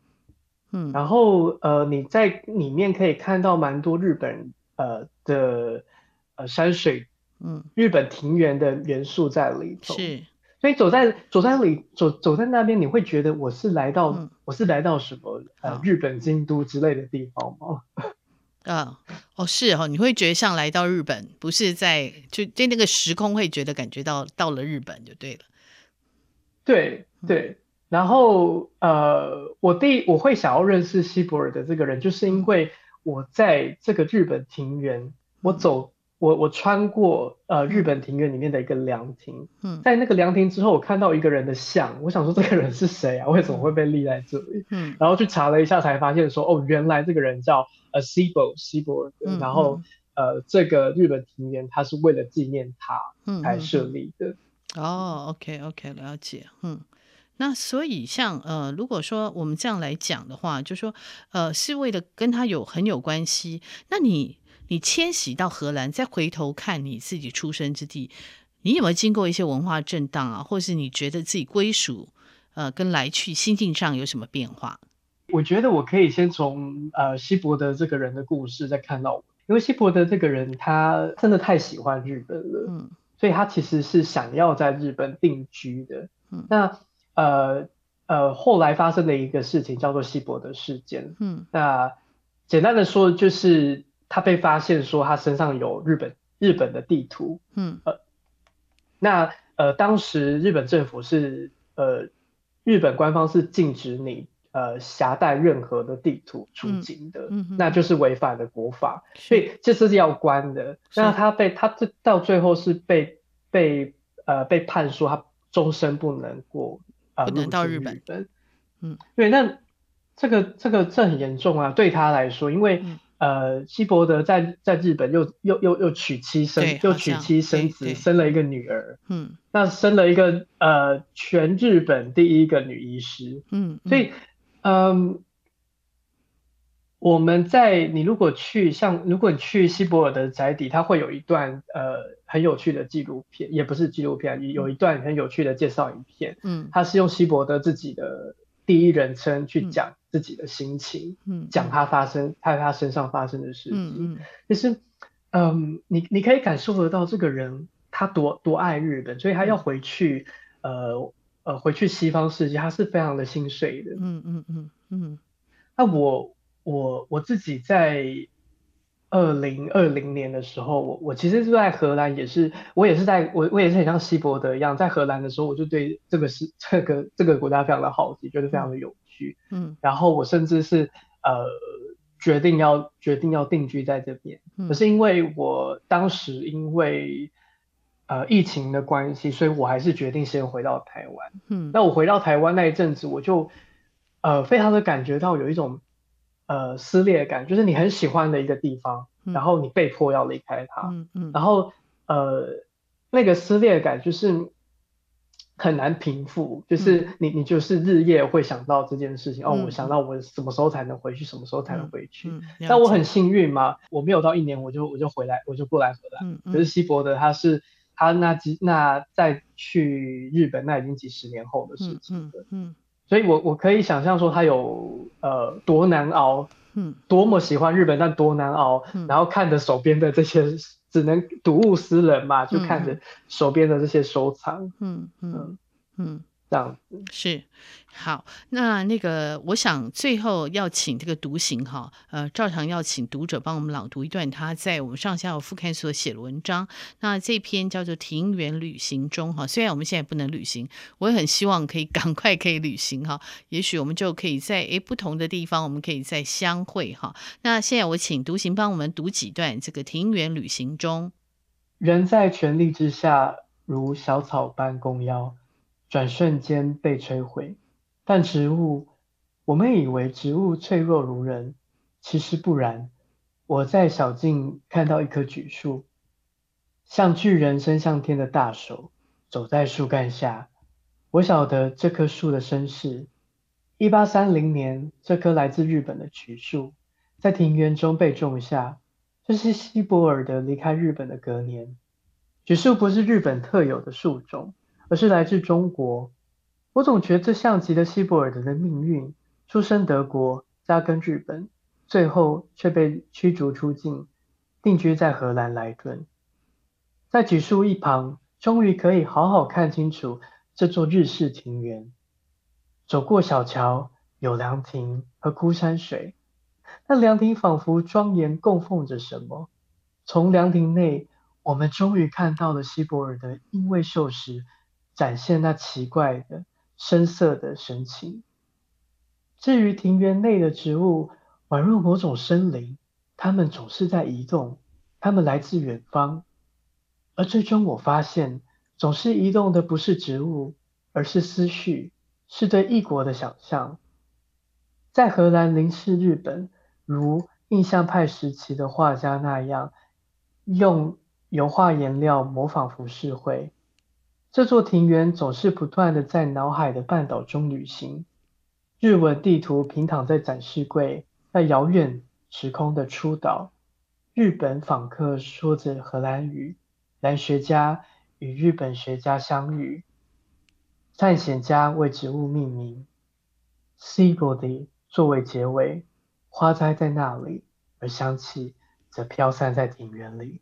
[0.70, 5.84] 嗯，然后呃，你在里面可以看到蛮多日本呃的
[6.36, 7.08] 呃山水。
[7.44, 10.22] 嗯，日本庭园的元素在里头，是，
[10.60, 17.82] 所以走在走在里走走在那边，你会觉得我是来到、嗯、我是来到什么呃日本京都之类的地方吗？
[18.62, 19.00] 啊，
[19.34, 25.40] 哦是哦，你会觉得像来到日本，不是在就对那个时空会觉得感觉到到了日本就对了。
[26.64, 27.56] 对对，
[27.88, 32.70] 然后呃，我第我会想要认识希伯尔的这个人，就是因为
[33.02, 35.91] 我在这个日本庭园，我走。
[36.22, 43.26] 我我穿过呃日本庭院里面的一个凉亭，嗯，在那个凉亭之后，我看到一个人的像，我想说这个人是谁啊？
[43.28, 44.64] 为什么会被立在这里？
[44.70, 48.54] 嗯，然后去查了一下，才发现说哦，原来这个人叫呃希伯
[49.40, 49.80] 然后
[50.14, 54.36] 呃这个日本庭院它是为了纪念他才设立的。
[54.80, 56.82] 哦，OK OK，了解，嗯，
[57.38, 60.94] 那所以像呃如果说我们这样来讲的话，就说
[61.32, 63.60] 呃是为了跟他有很有关系，
[63.90, 64.38] 那你。
[64.68, 68.10] 你迁徙到荷兰，再回头看你自己出生之地，
[68.62, 70.42] 你有没有经过一些文化震荡啊？
[70.42, 72.08] 或是你觉得自己归属，
[72.54, 74.80] 呃，跟来去心境上有什么变化？
[75.28, 86.08] 我觉得我可以先从呃希伯德这个人的故事再看到，因为希伯德这个人他真的太喜欢日本了，嗯，所以他其实是想要在日本定居的。
[86.30, 86.80] 嗯，那
[87.14, 87.68] 呃
[88.06, 91.92] 呃后来发生的一个事情叫做希伯德事件，嗯，那
[92.46, 93.84] 简单的说就是。
[94.14, 97.98] 他被发现说他身上有日本日本的地图，嗯，呃，
[98.98, 102.08] 那呃当时日本政府是呃
[102.62, 110.76] 日本官方是禁止你呃携带任何的地图出境的，嗯，嗯，那就是违反了国法，所以这是要关的。
[110.94, 113.18] 那他被他这到最后是被
[113.50, 113.94] 被
[114.26, 116.80] 呃被判说他终身不能过
[117.14, 118.02] 呃不能到日本，
[118.82, 119.56] 嗯，对，那
[120.16, 122.82] 这个这个这很严重啊，对他来说，因为。
[122.84, 128.98] 嗯呃，希伯德在在日本又又又又娶妻生，又娶妻生子，生了一个女儿。
[129.08, 133.44] 嗯，那生了一个呃全日本第一个女医师。
[133.52, 134.10] 嗯，所以
[134.62, 135.22] 嗯，
[136.98, 146.38] 我们在你如果去像如果你去希伯尔的宅邸，它会有一段呃很有趣的纪录片，也不是纪录片，有一段很有趣的介绍影片。
[146.42, 148.34] 嗯，它是用希伯德自己的
[148.66, 149.94] 第一人称去讲。
[150.12, 154.78] 自己的心情，嗯，讲他发生他在他身上发生的事情，嗯嗯，就是，
[155.30, 160.26] 嗯，你你可以感受得到这个人他多多爱日本，所以他要回去，
[160.60, 161.12] 嗯、呃
[161.44, 165.18] 呃回去西方世界，他是非常的心碎的，嗯嗯嗯嗯。
[165.78, 168.04] 那我我我自己在
[169.12, 179.36] 二零二零年的时候，我我其实是在荷兰，也是我也是在我我也是很像希伯德一样，在荷兰的时候，我就对这个是这个这个国家非常的好奇，觉得非常的有趣。
[179.50, 180.90] 嗯，然后我甚至是
[181.22, 181.44] 呃
[182.18, 187.30] 决定要决定要定居在这边，嗯，可是因为我当时因为
[188.06, 191.32] 呃疫情的关系，所以我还是决定先回到台湾。
[191.48, 193.50] 嗯，那我回到台湾那一阵子，我就
[194.22, 195.80] 呃非常的感觉到有一种
[196.52, 201.72] 呃撕裂感，就是你很喜欢的一个地方，嗯，然后你被迫要离开它，嗯嗯，然后
[202.06, 202.64] 呃
[203.10, 204.50] 那个撕裂感就是。
[205.54, 212.32] 很难平复，就是你你就是日夜会想到这件事情、嗯、哦，我想到我什么时候才能回去，什么时候才能回去。
[212.68, 216.32] 但我很幸运嘛，我没有到一年我就我就回来，我就过来荷兰。
[216.32, 217.62] 嗯嗯、可是希伯德他是
[217.94, 222.44] 他那几那再去日本那已经几十年后的事情了。
[222.50, 222.74] 嗯，嗯嗯
[223.12, 228.84] 所以我我可以想象说他有呃多难熬，嗯，多么喜欢日本，但多难熬。
[228.94, 230.46] 嗯、然后看着手边的这些，
[230.90, 232.98] 只能睹物思人嘛，就看着
[233.28, 234.72] 手边的这些收藏。
[234.80, 235.58] 嗯嗯嗯。
[235.98, 237.42] 嗯这样子是
[237.94, 246.68] 好，那那个，我想最后要请这个独行哈，呃，照常要请读者帮我们朗读一段他在我们上下游副刊所写的文章。
[247.00, 257.14] 那这篇叫做《庭园旅行中》哈，虽然我们现在不能旅行，我也很希望可以 赶快可以旅行哈，也许我们就可以在诶不同的地方，我们可以再相会哈。
[257.40, 261.06] 那现在我请独行帮我们读几段这个《庭园旅行中》。
[261.78, 265.34] 人在权力之下，如小草般弓腰。
[265.92, 267.54] 转瞬间被摧毁，
[268.04, 268.88] 但植物，
[269.44, 271.54] 我们以为植物脆弱如人，
[272.00, 272.88] 其实不然。
[273.46, 275.84] 我在小径看到一棵櫸树，
[276.86, 278.90] 像巨人伸向天的大手，
[279.28, 280.48] 走在树干下。
[281.10, 283.06] 我晓得这棵树的身世。
[283.76, 286.72] 一八三零年，这棵来自日本的橘树，
[287.18, 288.78] 在庭园中被种下。
[289.26, 291.76] 这是西伯尔德离开日本的隔年。
[292.46, 294.54] 橘树不是日本特有的树种。
[294.92, 296.12] 而是来自中国，
[296.74, 299.14] 我总觉得这像极了西伯尔德的命运，
[299.48, 301.48] 出生德国，扎根日本，
[301.86, 304.06] 最后却被驱逐出境，
[304.60, 306.04] 定居在荷兰莱顿。
[307.08, 310.20] 在櫸树一旁，终于可以好好看清楚
[310.54, 311.90] 这座日式庭园。
[312.86, 316.14] 走过小桥，有凉亭和枯山水，
[316.86, 319.48] 那凉亭仿佛庄严供奉着什么。
[320.04, 321.08] 从凉亭内，
[321.42, 324.42] 我们终于看到了西伯尔德因为锈蚀。
[324.94, 326.44] 展现那奇怪的
[326.76, 328.22] 深色的神情。
[329.38, 331.10] 至于庭园内的植物，
[331.48, 332.78] 宛若某种生灵，
[333.16, 334.58] 它们总是在移动，
[335.00, 336.24] 它们来自远方。
[337.14, 338.40] 而最终我发现，
[338.76, 340.54] 总是移动的不是植物，
[340.92, 341.92] 而是思绪，
[342.28, 343.78] 是对异国的想象。
[344.92, 346.50] 在荷兰凝视日本，
[346.84, 349.72] 如印象派时期的画家那样，
[350.44, 353.52] 用油画颜料模仿浮世绘。
[354.32, 358.06] 这座庭园总是不断地在脑海的半岛中旅行，
[358.80, 363.52] 日文地图平躺在展示柜，在遥远时空的初岛，
[364.14, 366.56] 日本访客说着荷兰语，
[367.00, 367.84] 兰学家
[368.18, 369.84] 与日本学家相遇，
[370.96, 372.86] 探险家为植物命名。
[373.76, 375.84] s e a b o d y 作为结尾，
[376.30, 377.44] 花栽在那里，
[377.80, 378.54] 而香气
[378.88, 380.40] 则飘散在庭园里。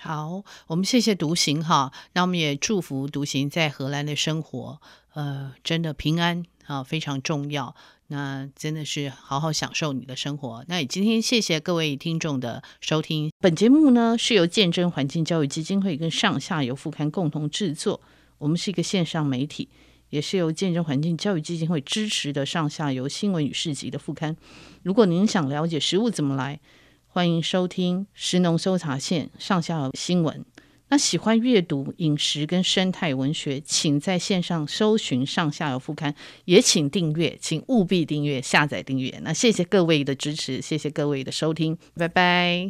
[0.00, 4.80] 好，我们谢谢独行哈，那我们也祝福独行在荷兰的生活，
[5.14, 7.74] 呃，真的平安啊，非常重要。
[8.10, 10.64] 那真的是好好享受你的生活。
[10.68, 18.00] 那也今天谢谢各位听众的收听，本节目呢是由见证环境教育基金会跟上下游副刊共同制作，
[18.38, 19.68] 我们是一个线上媒体，
[20.10, 24.34] 也是由见证环境教育基金会支持的上下游新闻与市集的副刊。
[24.84, 26.60] 如果您想了解食物怎么来，
[27.10, 30.44] 欢迎收听食农搜查线上下游新闻。
[30.90, 39.18] 那喜欢阅读饮食跟生态文学，请在线上搜寻上下游副刊，也请订阅，请务必订阅、下载订阅。
[39.22, 42.66] 那谢谢各位的支持，谢谢各位的收听，拜拜。